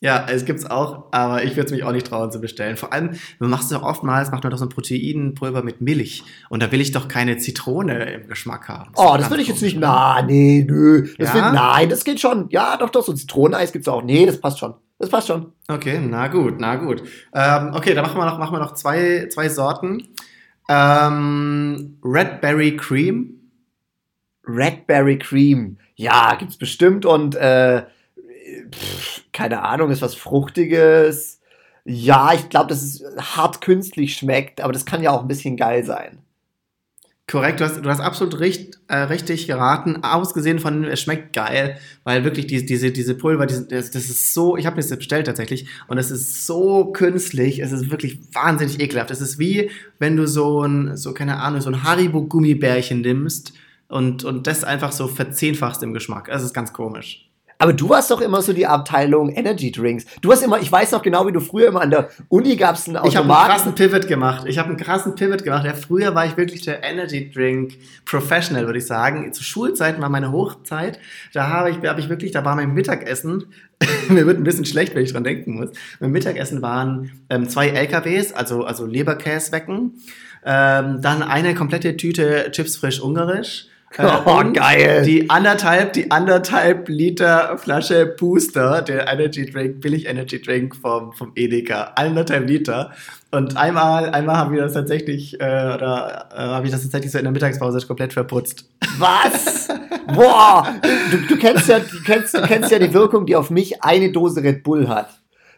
[0.00, 2.76] Ja, es gibt's auch, aber ich würde es mich auch nicht trauen zu bestellen.
[2.76, 6.24] Vor allem, man macht es doch oftmals, macht man doch so ein Proteinpulver mit Milch.
[6.48, 8.90] Und da will ich doch keine Zitrone im Geschmack haben.
[8.92, 9.78] ist Oh, das würde ich jetzt nicht.
[9.78, 11.08] Na, nee, nö.
[11.16, 11.34] Das Ja?
[11.34, 12.48] will, nein, das geht schon.
[12.50, 14.02] Ja, doch, doch, so Zitroneneis gibt's auch.
[14.02, 14.74] Nee, das passt schon.
[14.98, 15.52] Das passt schon.
[15.68, 17.02] Okay, na gut, na gut.
[17.32, 20.08] Ähm, okay, dann machen wir noch, machen wir noch zwei, zwei Sorten.
[20.68, 23.40] Ähm, Red Berry Cream.
[24.46, 25.78] Red Berry Cream.
[25.96, 27.84] Ja, gibt's bestimmt und äh,
[28.72, 31.40] pff, keine Ahnung, ist was Fruchtiges.
[31.84, 35.56] Ja, ich glaube, dass es hart künstlich schmeckt, aber das kann ja auch ein bisschen
[35.56, 36.18] geil sein.
[37.26, 40.04] Korrekt, du hast, du hast absolut richt, äh, richtig geraten.
[40.04, 44.34] Ausgesehen von, es schmeckt geil, weil wirklich die, diese, diese Pulver, diese, das, das ist
[44.34, 48.78] so, ich habe das bestellt tatsächlich, und es ist so künstlich, es ist wirklich wahnsinnig
[48.78, 49.10] ekelhaft.
[49.10, 53.54] Es ist wie, wenn du so ein, so keine Ahnung, so ein Haribo-Gummibärchen nimmst
[53.94, 56.28] und, und das einfach so verzehnfachst im Geschmack.
[56.28, 57.30] Es ist ganz komisch.
[57.58, 60.04] Aber du warst doch immer so die Abteilung Energy Drinks.
[60.20, 62.88] Du hast immer, ich weiß noch genau, wie du früher immer an der Uni gab's
[62.88, 64.46] einen Ich habe einen krassen Pivot gemacht.
[64.48, 65.64] Ich habe einen krassen Pivot gemacht.
[65.64, 69.32] Ja, früher war ich wirklich der Energy Drink Professional, würde ich sagen.
[69.32, 70.98] Zu Schulzeiten war meine Hochzeit.
[71.32, 73.44] Da habe ich, hab ich wirklich, da war mein Mittagessen.
[74.08, 75.70] Mir wird ein bisschen schlecht, wenn ich dran denken muss.
[76.00, 79.92] Mein Mittagessen waren ähm, zwei LKWs, also, also Leberkäswecken.
[80.44, 83.68] Ähm, dann eine komplette Tüte Chips frisch ungarisch.
[83.98, 85.02] Äh, Oh, geil.
[85.04, 91.32] Die anderthalb, die anderthalb Liter Flasche Booster, der Energy Drink, Billig Energy Drink vom, vom
[91.34, 91.92] Edeka.
[91.96, 92.92] Anderthalb Liter.
[93.30, 97.18] Und einmal, einmal haben wir das tatsächlich, äh, oder äh, habe ich das tatsächlich so
[97.18, 98.68] in der Mittagspause komplett verputzt.
[98.98, 99.68] Was?
[100.14, 100.74] Boah!
[101.10, 104.12] Du, du, kennst ja, du, kennst, du kennst ja die Wirkung, die auf mich eine
[104.12, 105.08] Dose Red Bull hat.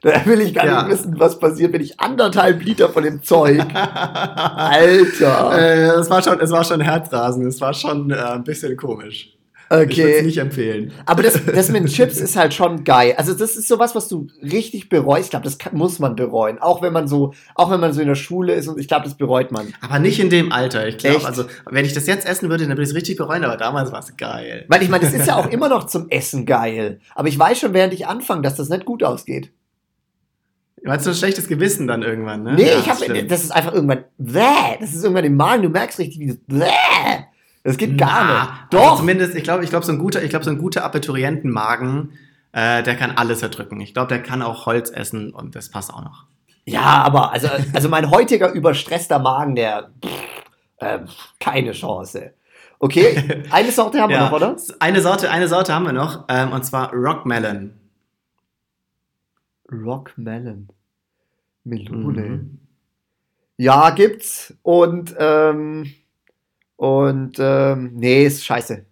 [0.02, 0.82] Da will ich gar Ja.
[0.82, 3.62] nicht wissen, was passiert, wenn ich anderthalb Liter von dem Zeug.
[3.74, 5.59] Alter.
[5.59, 9.32] Äh, es war schon, es war schon Herzrasen, es war schon äh, ein bisschen komisch.
[9.68, 10.22] Ich würde es Okay.
[10.22, 10.92] nicht empfehlen.
[11.06, 13.14] Aber das, das mit Chips ist halt schon geil.
[13.16, 15.24] Also das ist sowas, was du richtig bereust.
[15.24, 16.61] Ich glaube, das kann, muss man bereuen.
[16.61, 19.02] Auch wenn man so, auch wenn man so in der Schule ist und ich glaube,
[19.06, 19.74] das bereut man.
[19.80, 20.87] Aber nicht in dem Alter.
[20.87, 23.42] Ich glaube, also, wenn ich das jetzt essen würde, dann würde ich es richtig bereuen,
[23.44, 24.66] aber damals war es geil.
[24.68, 27.00] Weil ich meine, das ist ja auch immer noch zum Essen geil.
[27.16, 29.50] Aber ich weiß schon, während ich anfange, dass das nicht gut ausgeht.
[30.87, 32.55] Du ein schlechtes Gewissen dann irgendwann, ne?
[32.55, 35.68] Nee, Ja, ich habe, das ist einfach irgendwann, bäh, das ist irgendwann im Magen, du
[35.68, 37.25] merkst richtig, wie das, bäh,
[37.64, 38.51] das geht gar Na, nicht.
[38.75, 40.85] Also Doch, zumindest, ich glaube, ich glaube, so ein guter, ich glaube, so ein guter
[40.85, 42.12] Abiturientenmagen,
[42.53, 43.81] äh, der kann alles erdrücken.
[43.81, 46.27] Ich glaube, der kann auch Holz essen und das passt auch noch.
[46.66, 50.11] ja, aber, also, also mein heutiger überstresster Magen, der, pff,
[50.81, 51.07] ähm,
[51.40, 52.33] keine Chance.
[52.79, 54.55] Okay, eine Sorte haben wir noch, oder?
[54.79, 57.72] Eine Sorte, eine Sorte haben wir noch, ähm, und zwar Rockmelon.
[59.72, 60.68] Rockmelon.
[61.66, 62.22] Melone.
[62.22, 62.59] Mhm.
[63.59, 64.55] Ja, gibt's.
[64.62, 65.92] Und, ähm,
[66.76, 68.85] und, ähm, nee, ist scheiße.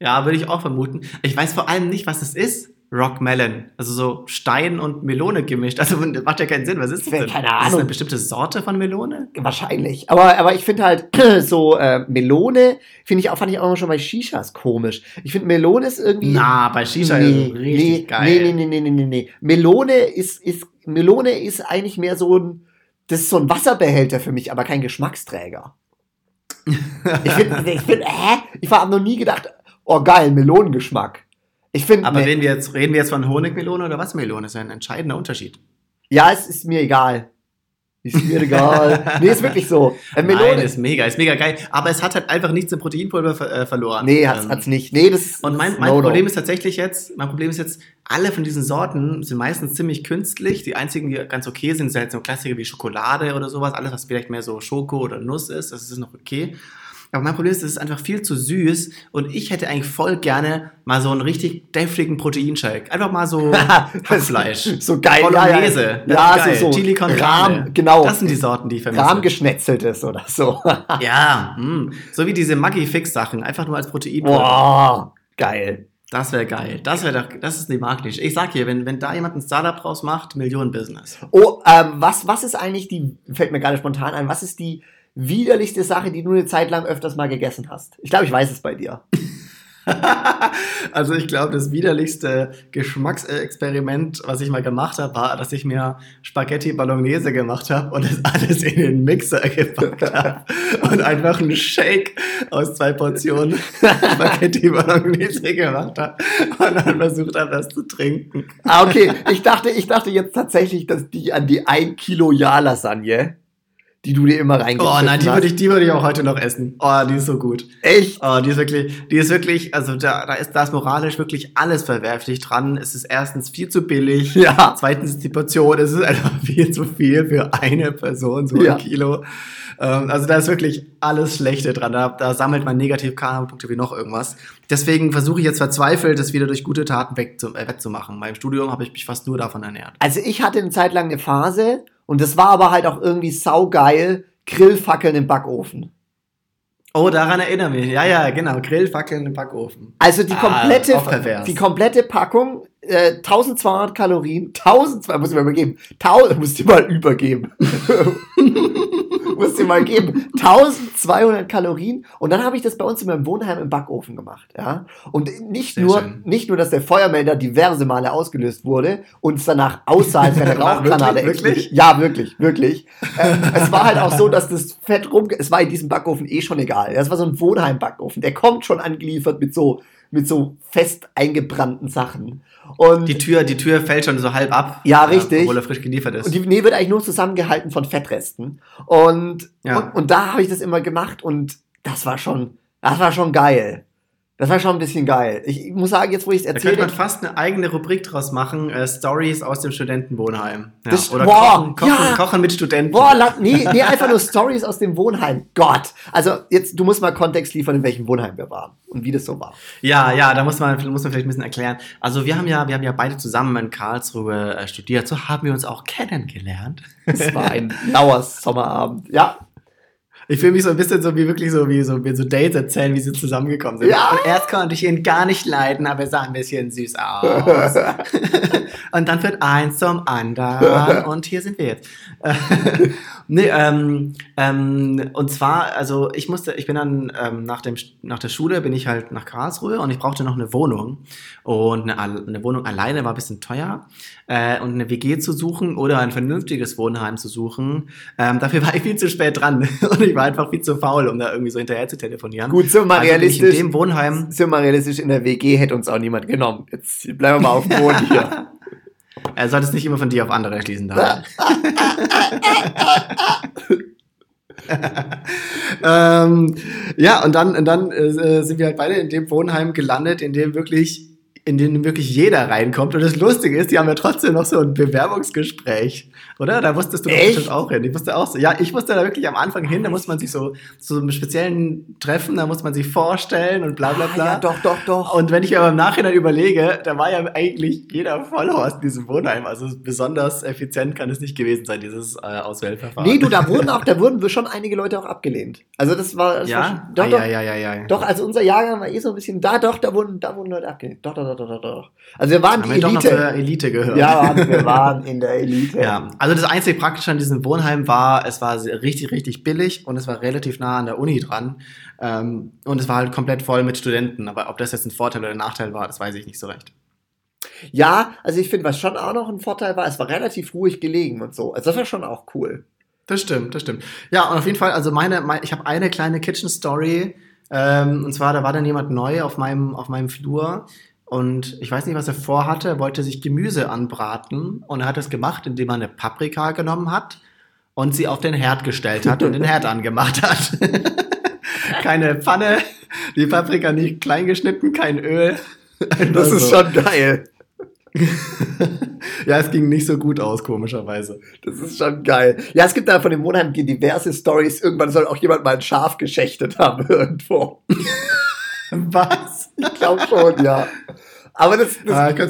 [0.00, 1.02] Ja, würde ich auch vermuten.
[1.22, 2.70] Ich weiß vor allem nicht, was es ist.
[2.90, 3.66] Rockmelon.
[3.76, 5.78] Also so Stein und Melone gemischt.
[5.78, 6.80] Also macht ja keinen Sinn.
[6.80, 7.26] Was ist das denn?
[7.26, 7.80] keine Ist das Ahnung.
[7.80, 9.28] eine bestimmte Sorte von Melone?
[9.36, 10.08] Wahrscheinlich.
[10.08, 11.08] Aber, aber ich finde halt
[11.40, 15.02] so äh, Melone, finde ich auch, fand ich auch schon bei Shishas komisch.
[15.22, 16.32] Ich finde Melone ist irgendwie.
[16.32, 18.42] Na, bei Shisha nee, ist richtig nee, geil.
[18.42, 19.30] Nee, nee, nee, nee, nee, nee.
[19.40, 22.66] Melone ist, ist, Melone ist eigentlich mehr so ein,
[23.06, 25.74] das ist so ein Wasserbehälter für mich, aber kein Geschmacksträger.
[26.66, 28.38] Ich finde, ich find, hä?
[28.60, 29.48] Ich habe noch nie gedacht,
[29.84, 31.24] oh geil, Melonengeschmack.
[31.72, 34.42] Ich finde, Aber nee, reden, wir jetzt, reden wir jetzt von Honigmelone oder was Melone?
[34.42, 35.58] Das ist ein entscheidender Unterschied.
[36.10, 37.30] ja, es ist mir egal.
[38.14, 39.18] Ist mir egal.
[39.20, 39.96] nee, ist wirklich so.
[40.14, 40.56] Äh, Melone.
[40.56, 41.56] Nein, ist mega, ist mega geil.
[41.70, 44.06] Aber es hat halt einfach nichts im Proteinpulver ver äh, verloren.
[44.06, 44.92] nee, hat's, Ähm, hat's nicht.
[44.92, 45.40] Nee, das.
[45.40, 46.02] Und mein, mein No-No.
[46.02, 50.02] Problem ist tatsächlich jetzt, mein Problem ist jetzt, alle von diesen Sorten sind meistens ziemlich
[50.02, 50.62] künstlich.
[50.62, 53.74] Die einzigen, die ganz okay sind, sind halt so Klassiker wie Schokolade oder sowas.
[53.74, 56.56] Alles, was vielleicht mehr so Schoko oder Nuss ist, das ist noch okay.
[57.10, 60.18] Aber mein Problem ist, es ist einfach viel zu süß und ich hätte eigentlich voll
[60.18, 62.92] gerne mal so einen richtig deftigen Proteinshake.
[62.92, 64.76] Einfach mal so Hackfleisch.
[64.80, 65.22] So geil.
[65.22, 66.02] Bolognese.
[66.06, 66.36] Ja, ja.
[66.36, 66.56] Geil.
[66.56, 68.04] so, so Chili con Rahm, genau.
[68.04, 69.04] Das sind die Sorten, die ich vermisse.
[69.04, 70.62] Rahmgeschnetzeltes oder so.
[71.00, 71.92] Ja, mh.
[72.12, 74.24] so wie diese Maggi-Fix-Sachen, einfach nur als Protein.
[74.24, 75.88] Boah, geil.
[76.10, 76.80] Das wäre geil.
[76.82, 78.22] Das wäre doch, das ist die Marktnische.
[78.22, 81.18] Ich sag hier, wenn, wenn da jemand ein Startup draus macht, Millionen-Business.
[81.30, 84.82] Oh, ähm, was, was ist eigentlich die, fällt mir gerade spontan ein, was ist die
[85.18, 87.98] widerlichste Sache, die du eine Zeit lang öfters mal gegessen hast?
[88.02, 89.02] Ich glaube, ich weiß es bei dir.
[90.92, 95.98] also ich glaube, das widerlichste Geschmacksexperiment, was ich mal gemacht habe, war, dass ich mir
[96.22, 100.44] Spaghetti Bolognese gemacht habe und das alles in den Mixer gepackt habe
[100.82, 102.14] und einfach einen Shake
[102.50, 106.22] aus zwei Portionen Spaghetti Bolognese gemacht habe
[106.58, 108.46] und dann versucht habe, das zu trinken.
[108.64, 109.12] Ah, okay.
[109.32, 113.37] Ich dachte, ich dachte jetzt tatsächlich, dass die an die 1 Kilo Ja-Lasagne,
[114.08, 115.36] die du dir immer reingepfiffen Oh nein, die hast?
[115.36, 116.76] würde ich, die würde ich auch heute noch essen.
[116.78, 117.66] Oh, die ist so gut.
[117.82, 118.18] Echt?
[118.22, 121.52] Oh, die ist wirklich, die ist wirklich, also da, da ist, da ist moralisch wirklich
[121.56, 122.78] alles verwerflich dran.
[122.78, 124.34] Es ist erstens viel zu billig.
[124.34, 124.74] Ja.
[124.78, 128.72] Zweitens ist die Portion, es ist einfach viel zu viel für eine Person, so Ja.
[128.72, 129.24] ein Kilo.
[129.80, 131.92] Ähm, also da ist wirklich alles Schlechte dran.
[131.92, 134.36] Da, da sammelt man negativ Karma-Punkte wie noch irgendwas.
[134.70, 138.18] Deswegen versuche ich jetzt verzweifelt, das wieder durch gute Taten wegzu, äh, wettzumachen.
[138.18, 139.92] Beim Studium habe ich mich fast nur davon ernährt.
[139.98, 143.30] Also ich hatte eine Zeit lang eine Phase und das war aber halt auch irgendwie
[143.30, 145.92] saugeil, Grillfackeln im Backofen.
[146.94, 147.86] Oh, daran erinnere mich.
[147.86, 148.60] Ja, ja, genau.
[148.62, 149.94] Grillfackeln im Backofen.
[149.98, 151.44] Also die Ah, komplette, pervers.
[151.44, 156.90] die komplette Packung, äh, 1200 Kalorien, 1200, muss ich mal übergeben, 1000, muss ich mal
[156.90, 157.52] übergeben.
[159.38, 163.24] muss ich mal geben, 1200 Kalorien und dann habe ich das bei uns in meinem
[163.24, 164.84] Wohnheim im Backofen gemacht, ja.
[165.12, 166.22] Und nicht Sehr nur, schön.
[166.24, 170.50] nicht nur, dass der Feuermelder diverse Male ausgelöst wurde und es danach aussah, als wäre
[170.50, 171.28] eine Rauchgranate wirklich?
[171.28, 171.72] explodiert.
[171.72, 172.86] Ja, wirklich, wirklich.
[173.16, 176.26] äh, es war halt auch so, dass das Fett rum, es war in diesem Backofen
[176.26, 176.94] eh schon egal.
[176.94, 178.20] Das war so ein Wohnheim-Backofen.
[178.20, 182.42] Der kommt schon angeliefert mit so, mit so fest eingebrannten Sachen.
[182.76, 184.80] Und Die Tür, die Tür fällt schon so halb ab.
[184.84, 185.42] Ja, richtig.
[185.42, 186.26] Obwohl er frisch geliefert ist.
[186.26, 188.60] Und die Nähe wird eigentlich nur zusammengehalten von Fettresten.
[188.86, 189.78] Und, Ja.
[189.78, 193.32] und, und da habe ich das immer gemacht und das war schon, das war schon
[193.32, 193.84] geil.
[194.40, 195.42] Das war schon ein bisschen geil.
[195.46, 198.04] Ich muss sagen, jetzt wo ich es da könnte erzähle, man fast eine eigene Rubrik
[198.04, 200.70] draus machen, äh, Stories aus dem Studentenwohnheim.
[200.84, 200.90] Ja.
[200.92, 202.14] Das- Oder boah, kochen, kochen, ja.
[202.16, 202.92] kochen mit Studenten.
[202.92, 205.46] boah, nee, nee, einfach nur Stories aus dem Wohnheim.
[205.54, 205.92] Gott.
[206.12, 209.24] Also jetzt, du musst mal Kontext liefern, in welchem Wohnheim wir waren und wie das
[209.24, 209.54] so war.
[209.80, 211.78] Ja, ja, da muss man, muss man vielleicht ein bisschen erklären.
[211.98, 215.08] Also wir haben ja, wir haben ja beide zusammen in Karlsruhe äh, studiert.
[215.08, 216.82] So haben wir uns auch kennengelernt.
[217.06, 219.08] Es war ein lauer Sommerabend.
[219.10, 219.38] Ja.
[220.30, 222.54] Ich fühle mich so ein bisschen so wie wirklich so wie so, wie so Dates
[222.54, 223.88] erzählen, wie sie zusammengekommen sind.
[223.88, 224.10] Ja.
[224.10, 227.74] Und erst konnte ich ihn gar nicht leiden, aber er sah ein bisschen süß aus.
[228.92, 231.88] und dann wird eins zum anderen und hier sind wir jetzt.
[233.28, 238.18] nee, ähm, ähm, und zwar, also ich musste, ich bin dann ähm, nach, dem, nach
[238.18, 240.98] der Schule bin ich halt nach Karlsruhe und ich brauchte noch eine Wohnung.
[241.42, 243.86] Und eine, eine Wohnung alleine war ein bisschen teuer.
[244.30, 247.88] Äh, und eine WG zu suchen oder ein vernünftiges Wohnheim zu suchen,
[248.18, 249.66] ähm, dafür war ich viel zu spät dran.
[249.80, 252.50] Und ich war einfach viel zu faul, um da irgendwie so hinterher zu telefonieren.
[252.50, 253.58] Gut, wir mal Also realistisch.
[253.58, 256.66] In dem Wohnheim wir mal realistisch, in der WG hätte uns auch niemand genommen.
[256.70, 258.48] Jetzt bleiben wir mal auf dem Boden hier.
[259.34, 260.88] Er sollte es nicht immer von dir auf andere schließen.
[260.88, 261.22] Da.
[266.24, 266.54] ähm,
[266.96, 270.32] ja, und dann, und dann äh, sind wir halt beide in dem Wohnheim gelandet, in
[270.32, 271.07] dem wirklich,
[271.48, 272.94] in dem wirklich jeder reinkommt.
[272.94, 276.60] Und das Lustige ist, die haben ja trotzdem noch so ein Bewerbungsgespräch, oder?
[276.60, 277.82] Da musstest du bestimmt auch hin.
[277.84, 280.18] Ich musste auch so, ja, ich musste da wirklich am Anfang hin, da muss man
[280.18, 284.14] sich so zu einem speziellen Treffen, da muss man sich vorstellen und bla bla Ah,
[284.14, 284.24] bla.
[284.26, 285.14] ja, doch, doch, doch.
[285.14, 289.08] Und wenn ich aber im Nachhinein überlege, da war ja eigentlich jeder Follower in diesem
[289.08, 289.46] Wohnheim.
[289.46, 293.10] Also besonders effizient kann es nicht gewesen sein, dieses äh, Auswählverfahren.
[293.10, 295.60] Nee, du, da wurden auch, da wurden schon einige Leute auch abgelehnt.
[295.76, 296.90] Also das war, das war schon, ja?
[296.94, 297.86] doch, ah, doch, ja, ja, ja, ja.
[297.86, 300.50] doch, also unser Jahrgang war eh so ein bisschen, da doch, da wurden, da wurden
[300.50, 301.04] Leute abgelehnt.
[301.04, 301.90] Doch, doch, doch, doch, doch, doch.
[302.18, 303.16] Also wir waren Haben wir die doch noch Elite.
[303.16, 303.96] zur Elite gehört.
[303.96, 305.80] Ja, wir waren in der Elite.
[305.80, 309.96] Ja, also das einzige Praktische an diesem Wohnheim war, es war richtig, richtig billig und
[309.96, 311.60] es war relativ nah an der Uni dran.
[312.00, 314.28] Ähm, und es war halt komplett voll mit Studenten.
[314.28, 316.46] Aber ob das jetzt ein Vorteil oder ein Nachteil war, das weiß ich nicht so
[316.46, 316.72] recht.
[317.72, 320.80] Ja, also ich finde, was schon auch noch ein Vorteil war, es war relativ ruhig
[320.80, 321.54] gelegen und so.
[321.54, 322.64] Also das war schon auch cool.
[323.06, 323.82] Das stimmt, das stimmt.
[324.10, 327.16] Ja, und auf jeden Fall, also meine, mein, ich habe eine kleine Kitchen Story.
[327.50, 330.66] Ähm, und zwar, da war dann jemand neu auf meinem, auf meinem Flur.
[331.10, 332.68] Und ich weiß nicht, was er vorhatte.
[332.68, 334.62] Er wollte sich Gemüse anbraten.
[334.66, 337.18] Und er hat das gemacht, indem er eine Paprika genommen hat
[337.74, 340.58] und sie auf den Herd gestellt hat und den Herd angemacht hat.
[341.82, 342.58] Keine Pfanne,
[343.16, 345.36] die Paprika nicht klein geschnitten, kein Öl.
[346.12, 347.24] Das ist Also, schon geil.
[349.26, 351.20] Ja, es ging nicht so gut aus, komischerweise.
[351.44, 352.36] Das ist schon geil.
[352.54, 354.60] Ja, es gibt da von dem Wohnheim diverse Stories.
[354.60, 357.62] Irgendwann soll auch jemand mal ein Schaf geschächtet haben irgendwo.
[358.70, 359.47] Was?
[359.58, 360.66] Ich glaube schon, ja.
[361.34, 362.28] Aber das, das Ah, ich kann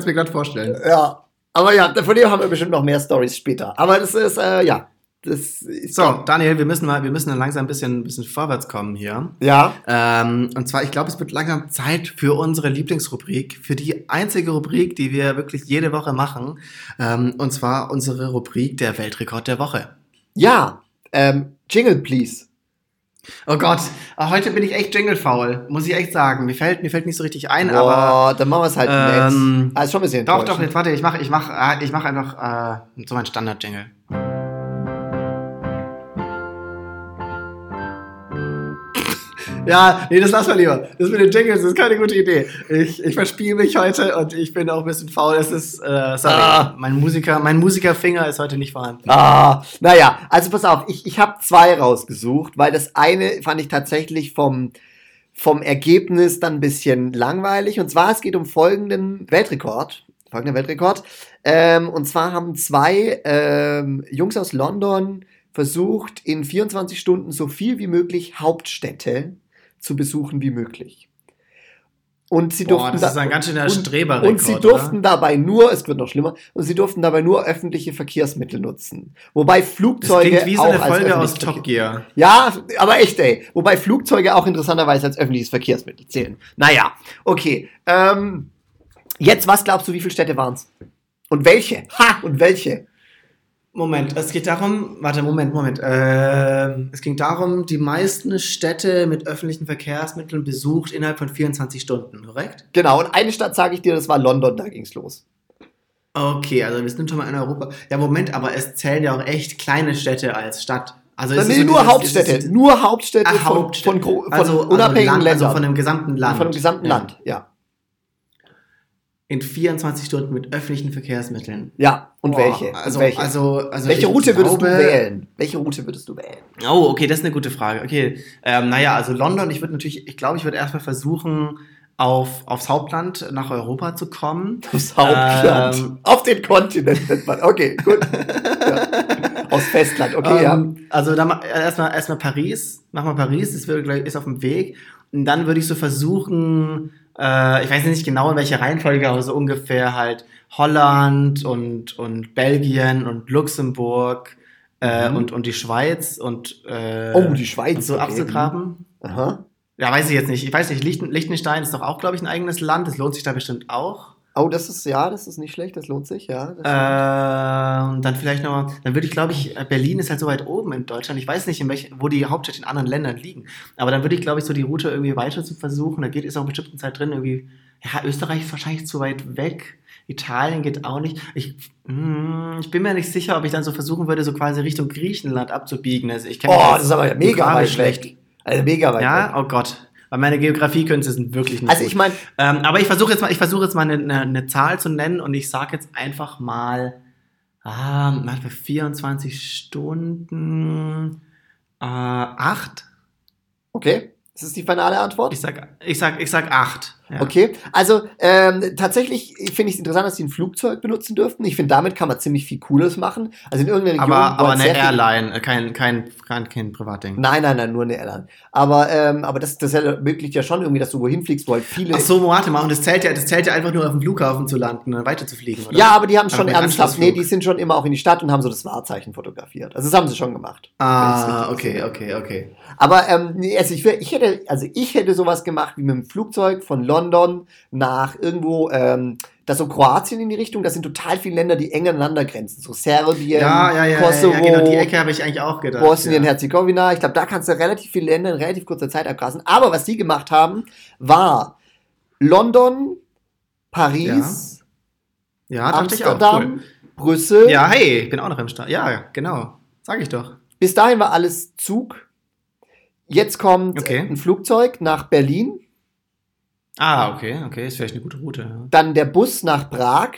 [0.00, 0.76] es mir gerade vorstellen.
[0.86, 1.24] ja.
[1.52, 3.78] Aber ja, von dem haben wir bestimmt noch mehr Stories später.
[3.78, 4.88] Aber das ist, äh, ja.
[5.22, 8.24] Das ist So, Daniel, wir müssen mal, wir müssen dann langsam ein bisschen, ein bisschen
[8.24, 9.30] vorwärts kommen hier.
[9.42, 9.74] Ja.
[9.86, 14.52] Ähm, und zwar, ich glaube, es wird langsam Zeit für unsere Lieblingsrubrik, für die einzige
[14.52, 16.58] Rubrik, die wir wirklich jede Woche machen.
[16.98, 19.96] Ähm, und zwar unsere Rubrik der Weltrekord der Woche.
[20.34, 20.80] Ja.
[21.12, 22.46] Ähm, Jingle, please.
[23.46, 23.80] Oh Gott,
[24.16, 26.44] ah, heute bin ich echt jinglefaul, muss ich echt sagen.
[26.46, 28.90] Mir fällt, mir fällt nicht so richtig ein, aber Boah, dann machen wir es halt
[28.92, 29.72] Ähm, nett.
[29.74, 31.92] Ah, ist schon ein bisschen doch, doch, jetzt warte, ich mache, ich mache, äh, ich
[31.92, 33.86] mache einfach äh, so mein Standard-Jingle.
[39.66, 40.88] Ja, nee, das lassen wir lieber.
[40.98, 42.46] Das mit den Jingles ist keine gute Idee.
[42.68, 45.36] Ich, ich verspiele mich heute und ich bin auch ein bisschen faul.
[45.36, 46.74] Es ist, äh, sorry, Ah.
[46.78, 49.08] mein Musiker, mein Musikerfinger ist heute nicht vorhanden.
[49.08, 53.68] Ah, naja, also pass auf, ich, ich habe zwei rausgesucht, weil das eine fand ich
[53.68, 54.72] tatsächlich vom,
[55.34, 57.78] vom Ergebnis dann ein bisschen langweilig.
[57.80, 60.04] Und zwar, es geht um folgenden Weltrekord.
[60.30, 61.02] Folgenden Weltrekord.
[61.44, 67.78] Ähm, und zwar haben zwei ähm, Jungs aus London versucht, in 24 Stunden so viel
[67.78, 69.34] wie möglich Hauptstädte
[69.80, 71.08] zu besuchen wie möglich.
[72.32, 74.30] Und sie Boah, durften das da- ist ein ganz schöner und- Streberrekord.
[74.30, 77.92] und sie durften dabei nur, es wird noch schlimmer, und sie durften dabei nur öffentliche
[77.92, 79.16] Verkehrsmittel nutzen.
[79.34, 79.60] Wobei oder?
[79.62, 82.04] Das Flugzeuge klingt wie so auch eine als Folge aus Top Gear.
[82.14, 83.46] Ja, aber echt, ey.
[83.52, 86.36] Wobei Flugzeuge auch interessanterweise als öffentliches Verkehrsmittel zählen.
[86.56, 86.92] Naja,
[87.24, 87.68] okay.
[87.86, 88.50] Ähm,
[89.18, 90.70] jetzt, was glaubst du, wie viele Städte waren es?
[91.30, 91.82] Und welche?
[91.98, 92.20] Ha!
[92.22, 92.86] Und welche?
[93.72, 95.80] Moment, es geht darum, warte, Moment, Moment.
[95.82, 102.26] Ähm, es ging darum, die meisten Städte mit öffentlichen Verkehrsmitteln besucht innerhalb von 24 Stunden,
[102.26, 102.64] korrekt?
[102.72, 105.24] Genau, und eine Stadt sage ich dir, das war London, da ging's los.
[106.14, 107.68] Okay, also wir sind schon mal in Europa.
[107.88, 110.94] Ja, Moment, aber es zählen ja auch echt kleine Städte als Stadt.
[111.14, 112.34] Also ist nee, so nur Hauptstädte.
[112.34, 113.90] dieses- nur Hauptstädte Ach, von, Hauptstädte.
[113.92, 115.46] von, gro- von also, unabhängigen also Land, Ländern.
[115.46, 116.36] Also von dem gesamten Land.
[116.38, 116.96] Von dem gesamten Ja.
[116.96, 117.46] Land, ja.
[119.30, 121.70] In 24 Stunden mit öffentlichen Verkehrsmitteln.
[121.76, 122.74] Ja, und Boah, welche?
[122.74, 123.18] Also, und welche?
[123.20, 125.28] also, also welche Route würdest du glaube- wählen?
[125.36, 126.38] Welche Route würdest du wählen?
[126.68, 127.82] Oh, okay, das ist eine gute Frage.
[127.82, 131.58] Okay, ähm, naja, also London, ich würde natürlich, ich glaube, ich würde erstmal versuchen,
[131.96, 134.62] auf, aufs Hauptland nach Europa zu kommen.
[134.72, 135.76] Aufs Hauptland.
[135.76, 137.40] Ähm, Auf den Kontinent nennt man.
[137.40, 138.00] Okay, gut.
[138.66, 139.46] ja.
[139.50, 143.84] Aus Festland, okay, ähm, Also dann ma- erstmal erstmal Paris, mach mal Paris, das würde
[143.84, 144.76] gleich ist auf dem Weg.
[145.12, 146.90] Und dann würde ich so versuchen,
[147.20, 150.24] äh, ich weiß nicht genau in welcher Reihenfolge, aber so ungefähr halt
[150.56, 154.36] Holland und, und Belgien und Luxemburg
[154.80, 155.16] äh, Mhm.
[155.16, 157.12] und, und die Schweiz und äh.
[157.12, 157.76] Oh, die Schweiz.
[157.76, 158.02] und so okay.
[158.02, 158.86] abzugraben.
[159.02, 159.44] Aha.
[159.76, 160.42] Ja, weiß ich jetzt nicht.
[160.44, 162.88] Ich weiß nicht, Lichten, Liechtenstein ist doch auch, glaube ich, ein eigenes Land.
[162.88, 164.14] Das lohnt sich da bestimmt auch.
[164.34, 166.52] Oh, das ist, ja, das ist nicht schlecht, das lohnt sich, ja.
[166.52, 170.20] Das Äh, und dann vielleicht nochmal, dann würde ich, glaube ich, äh, Berlin ist halt
[170.20, 171.18] so weit oben in Deutschland.
[171.20, 173.46] Ich weiß nicht, in welch, wo die Hauptstädte in anderen Ländern liegen.
[173.76, 176.02] Aber dann würde ich, glaube ich, so die Route irgendwie weiter zu versuchen.
[176.02, 177.10] Da geht ist auch eine bestimmte Zeit drin.
[177.10, 177.48] Irgendwie,
[177.82, 179.78] ja, Österreich ist wahrscheinlich zu weit weg.
[180.06, 181.20] Italien geht auch nicht.
[181.34, 181.56] Ich,
[181.86, 184.88] mm, ich bin mir nicht sicher, ob ich dann so versuchen würde, so quasi Richtung
[184.88, 186.10] Griechenland abzubiegen.
[186.10, 188.16] Also ich kenn mich oh, jetzt das ist aber mega weit weg.
[188.44, 189.34] Also mega weit Ja, weg.
[189.36, 189.89] oh Gott.
[190.10, 193.30] Weil meine Geografiekünste sind wirklich nicht Also ich meine, Ähm, aber ich versuche jetzt mal,
[193.30, 196.40] ich versuche jetzt mal eine, eine, eine Zahl zu nennen und ich sage jetzt einfach
[196.40, 197.00] mal,
[197.62, 201.22] ah, mal für 24 Stunden,
[201.80, 202.84] äh, acht.
[203.72, 205.32] okay, das ist die finale Antwort.
[205.32, 206.96] Ich sag, ich sag, ich sag acht.
[207.10, 207.22] Ja.
[207.22, 211.44] Okay, also ähm, tatsächlich finde ich es interessant, dass sie ein Flugzeug benutzen dürften.
[211.44, 213.34] Ich finde, damit kann man ziemlich viel Cooles machen.
[213.50, 214.12] Also in irgendeiner Region.
[214.12, 217.20] Aber, aber eine Airline, äh, kein, kein, kein, kein Privatding.
[217.20, 218.28] Nein, nein, nein, nur eine Airline.
[218.52, 221.64] Aber, ähm, aber das, das ermöglicht ja schon irgendwie, dass du wohin fliegst, wo halt
[221.64, 221.96] viele.
[221.96, 224.00] Ach so, warte mal, und das zählt ja, das zählt ja einfach nur auf dem
[224.00, 225.76] Flughafen zu landen und weiter zu fliegen, oder?
[225.76, 228.22] Ja, aber die haben schon ernsthaft, nee, die sind schon immer auch in die Stadt
[228.22, 229.74] und haben so das Wahrzeichen fotografiert.
[229.74, 230.70] Also das haben sie schon gemacht.
[230.78, 232.50] Ah, okay, okay, okay.
[232.82, 236.04] Aber ähm, nee, also ich, ich hätte, also ich hätte sowas gemacht wie mit dem
[236.06, 240.62] Flugzeug von London nach irgendwo, ähm, das so Kroatien in die Richtung.
[240.62, 242.62] Das sind total viele Länder, die eng aneinander grenzen.
[242.62, 245.84] So Serbien, Ja, ja, ja, Kosovo, ja, genau, die Ecke habe ich eigentlich auch gedacht.
[245.84, 246.30] Bosnien, ja.
[246.30, 246.94] Herzegowina.
[246.94, 249.42] Ich glaube, da kannst du relativ viele Länder in relativ kurzer Zeit abgrasen.
[249.44, 250.64] Aber was die gemacht haben,
[250.98, 251.58] war
[252.18, 252.96] London,
[253.70, 254.64] Paris,
[255.48, 256.12] Ja, dachte ich auch.
[256.12, 256.62] Amsterdam, Cool.
[256.96, 257.50] Brüssel.
[257.50, 258.70] Ja, hey, ich bin auch noch im Start.
[258.70, 259.58] Ja, genau.
[259.82, 260.36] Sag ich doch.
[260.58, 262.06] Bis dahin war alles Zug.
[263.10, 263.98] Jetzt kommt Okay.
[264.00, 265.60] ein Flugzeug nach Berlin,
[266.78, 268.42] Ah, okay, okay, ist vielleicht eine gute Route.
[268.42, 268.66] Ja.
[268.70, 270.12] dann der Bus nach Prag.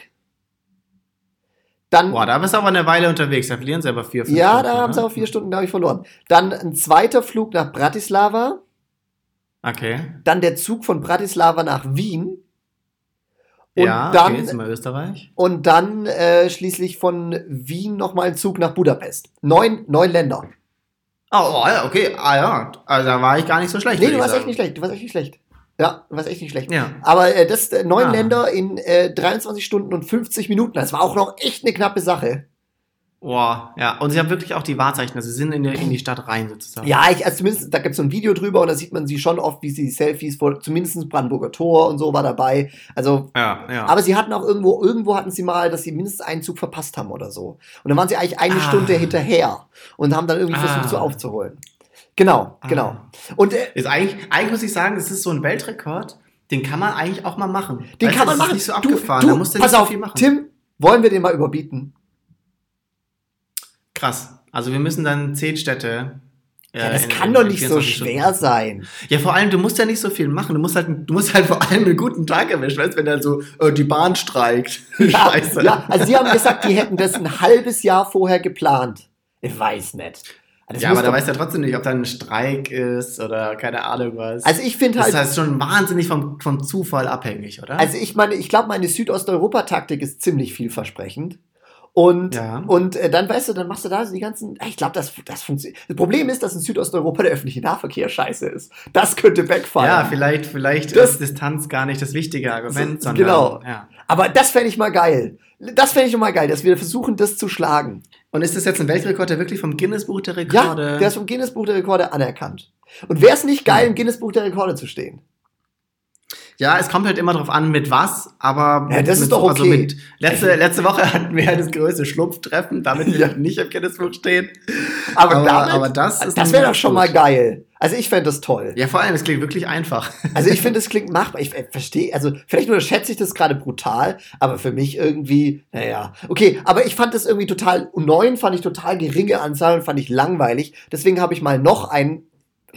[1.90, 3.48] Dann, Boah, da bist du aber eine Weile unterwegs.
[3.48, 4.94] Da verlieren sie aber vier, fünf ja, Stunden, da haben ne?
[4.94, 6.06] sie auch vier Stunden, glaube ich, verloren.
[6.28, 8.60] Dann ein zweiter Flug nach Bratislava.
[9.62, 10.00] Okay.
[10.24, 12.38] Dann der Zug von Bratislava nach Wien.
[13.74, 15.32] Und ja, dann, okay, sind wir Österreich.
[15.34, 19.30] und dann äh, schließlich von Wien nochmal ein Zug nach Budapest.
[19.40, 20.44] Neun, neun Länder.
[21.32, 22.14] Oh, ja, okay.
[22.18, 24.00] Ah ja, also da war ich gar nicht so schlecht.
[24.00, 24.76] Nee, du warst echt nicht schlecht.
[24.76, 25.38] Du warst echt nicht schlecht.
[25.80, 26.70] Ja, du warst echt nicht schlecht.
[26.70, 26.90] Ja.
[27.02, 28.10] Aber äh, das äh, neun Ah.
[28.12, 30.74] Länder in äh, 23 Stunden und 50 Minuten.
[30.74, 32.44] Das war auch noch echt eine knappe Sache.
[33.22, 33.98] Boah, ja.
[34.00, 35.14] Und sie haben wirklich auch die Wahrzeichen.
[35.14, 36.88] Also sie sind in die, in die Stadt rein sozusagen.
[36.88, 39.06] Ja, ich, also zumindest, da gibt es so ein Video drüber und da sieht man
[39.06, 42.72] sie schon oft, wie sie Selfies vor, zumindest Brandenburger Tor und so war dabei.
[42.96, 43.86] Also, Ja, ja.
[43.86, 46.96] aber sie hatten auch irgendwo, irgendwo hatten sie mal, dass sie mindestens einen Zug verpasst
[46.98, 47.58] haben oder so.
[47.84, 48.60] Und dann waren sie eigentlich eine Ah.
[48.60, 49.66] Stunde hinterher
[49.96, 50.66] und haben dann irgendwie Ah.
[50.66, 51.58] versucht, so aufzuholen.
[52.16, 52.66] Genau, Ah.
[52.66, 52.96] genau.
[53.36, 56.18] Und äh, Ist eigentlich, eigentlich muss ich sagen, das ist so ein Weltrekord,
[56.50, 57.84] den kann man eigentlich auch mal machen.
[58.00, 58.48] den Weißt kann du, man machen.
[58.50, 60.12] Ist nicht so du, abgefahren, du, da musst du pass nicht so auf, viel machen.
[60.16, 60.46] Tim,
[60.78, 61.94] wollen wir den mal überbieten?
[64.02, 64.30] Krass.
[64.50, 66.20] Also wir müssen dann zehn Städte
[66.74, 68.12] Ja, das in- kann in- doch nicht so 24 Stunden.
[68.14, 68.86] schwer sein.
[69.08, 70.54] Ja, vor allem, du musst ja nicht so viel machen.
[70.56, 73.22] Du musst halt, du musst halt vor allem einen guten Tag erwischen, weißt, wenn dann
[73.22, 74.80] so äh, die Bahn streikt.
[74.98, 75.62] Ja, Scheiße.
[75.62, 79.08] ja, also sie haben gesagt, die hätten das ein halbes Jahr vorher geplant.
[79.40, 80.22] Ich weiß nicht.
[80.68, 83.56] Das ja aber da weißt du ja trotzdem nicht, ob da ein Streik ist oder
[83.56, 84.42] keine Ahnung was.
[84.44, 87.78] also ich finde das halt, heißt schon wahnsinnig vom, vom Zufall abhängig, oder?
[87.78, 91.38] also ich meine, ich glaube, meine Südosteuropa-Taktik ist ziemlich vielversprechend.
[91.94, 92.64] Und, Ja.
[92.66, 94.58] und äh, dann weißt du, dann machst du da so die ganzen.
[94.66, 95.78] Ich glaube, das, das funktioniert.
[95.88, 98.72] Das Problem ist, dass in Südosteuropa der öffentliche Nahverkehr scheiße ist.
[98.94, 99.88] Das könnte wegfallen.
[99.90, 103.60] ja, vielleicht, vielleicht Das- ist Distanz gar nicht das wichtige Argument, So, sondern genau.
[103.66, 103.88] ja.
[104.08, 105.36] Aber das fände ich mal geil.
[105.58, 108.02] Das fände ich mal geil, dass wir versuchen, das zu schlagen.
[108.30, 110.98] Und ist das jetzt ein Weltrekord, der wirklich vom Guinness-Buch der Ja, Rekorde?
[110.98, 112.72] der ist vom Guinness-Buch der Rekorde anerkannt.
[113.06, 115.20] Und wäre es nicht geil, im Guinness-Buch der Rekorde zu stehen?
[116.58, 119.32] Ja, es kommt halt immer drauf an, mit was, aber Ja, mit, das ist mit,
[119.32, 119.76] doch also okay.
[119.78, 123.28] mit, letzte, letzte Woche hatten wir ja das größte Schlupftreffen, damit wir Ja.
[123.34, 124.48] nicht im Guinness-Buch stehen.
[125.14, 127.64] Aber, Aber- damit, aber das ist das wäre doch schon mal geil.
[127.80, 128.74] Also ich fände das toll.
[128.76, 130.10] Ja, vor allem, es klingt wirklich einfach.
[130.34, 131.40] Also ich finde, es klingt machbar.
[131.40, 136.12] Ich äh, verstehe, also vielleicht unterschätze ich das gerade brutal, aber für mich irgendwie, naja.
[136.28, 139.98] Okay, aber ich fand das irgendwie total, neun fand ich total geringe Anzahl und fand
[139.98, 140.74] ich langweilig.
[140.92, 142.22] Deswegen habe ich mal noch einen,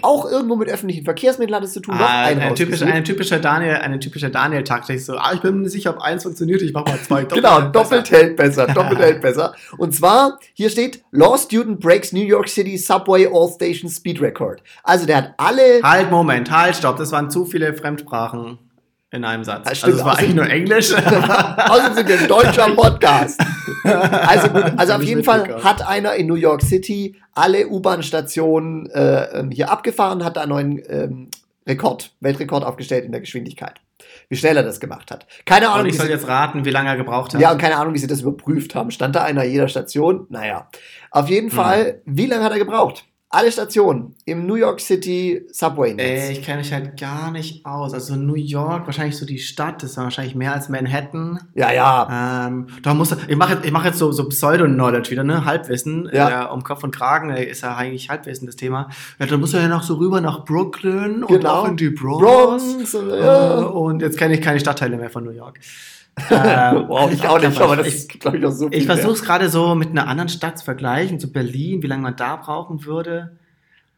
[0.01, 3.75] auch irgendwo mit öffentlichen Verkehrsmitteln hat es zu tun, Ah, eine, typische, eine typische Daniel,
[3.75, 4.99] eine typische Daniel-Taktik.
[4.99, 7.23] So, ah, ich bin mir nicht sicher, ob eins funktioniert, ich mach mal zwei.
[7.35, 8.17] Genau, Doppelt doppelt besser.
[8.17, 9.55] hält besser, doppelt hält besser.
[9.77, 14.61] Und zwar, hier steht, Law Student breaks New York City Subway All Station Speed Record.
[14.83, 16.97] Also der hat alle, Halt, Moment, halt, stopp.
[16.97, 18.59] Das waren zu viele Fremdsprachen
[19.15, 19.77] in einem Satz.
[19.77, 20.93] Stimmt, also es war eigentlich nur Englisch.
[20.93, 23.41] außerdem sind wir ein deutscher Podcast.
[23.83, 29.39] Also gut, also auf jeden Fall hat einer in New York City alle U-Bahn-Stationen äh,
[29.39, 31.29] ähm, hier abgefahren, hat da einen neuen ähm,
[31.67, 33.75] Rekord, Weltrekord aufgestellt in der Geschwindigkeit.
[34.29, 35.25] Wie schnell er das gemacht hat.
[35.45, 37.41] Keine Ahnung, Und ich soll jetzt raten, wie lange er gebraucht hat.
[37.41, 38.91] ja, und keine Ahnung, wie sie das überprüft haben.
[38.91, 40.25] Stand da einer jeder Station?
[40.29, 40.67] Naja.
[41.11, 41.55] Auf jeden Hm.
[41.55, 43.05] Fall, wie lange hat er gebraucht?
[43.35, 46.29] Alle Stationen im New York City Subway-Netz.
[46.29, 47.93] Äh, ich kenne mich halt gar nicht aus.
[47.93, 51.41] Also New York, wahrscheinlich so die Stadt, das war wahrscheinlich mehr als Manhattan.
[51.53, 52.47] Ja, ja.
[52.47, 55.43] Ähm, da muss ich mache jetzt, ich mache jetzt so, so Pseudo-Knowledge wieder, ne?
[55.43, 56.09] Halbwissen.
[56.13, 56.45] Ja.
[56.45, 58.89] Äh, um Kopf und Kragen ist ja eigentlich Halbwissen das Thema.
[59.19, 61.49] Ja, dann muss er ja noch so rüber nach Brooklyn und Genau.
[61.63, 62.23] auch in die Bronx.
[62.23, 62.93] Bronx.
[62.93, 63.55] Äh, Ja.
[63.65, 65.59] Und jetzt kenne ich keine Stadtteile mehr von New York.
[66.31, 68.77] Ähm, wow, ich auch nicht, aber das ich, ist, glaube ich, auch so viel.
[68.77, 72.03] ich versuche es gerade so mit einer anderen Stadt zu vergleichen, zu Berlin, wie lange
[72.03, 73.37] man da brauchen würde.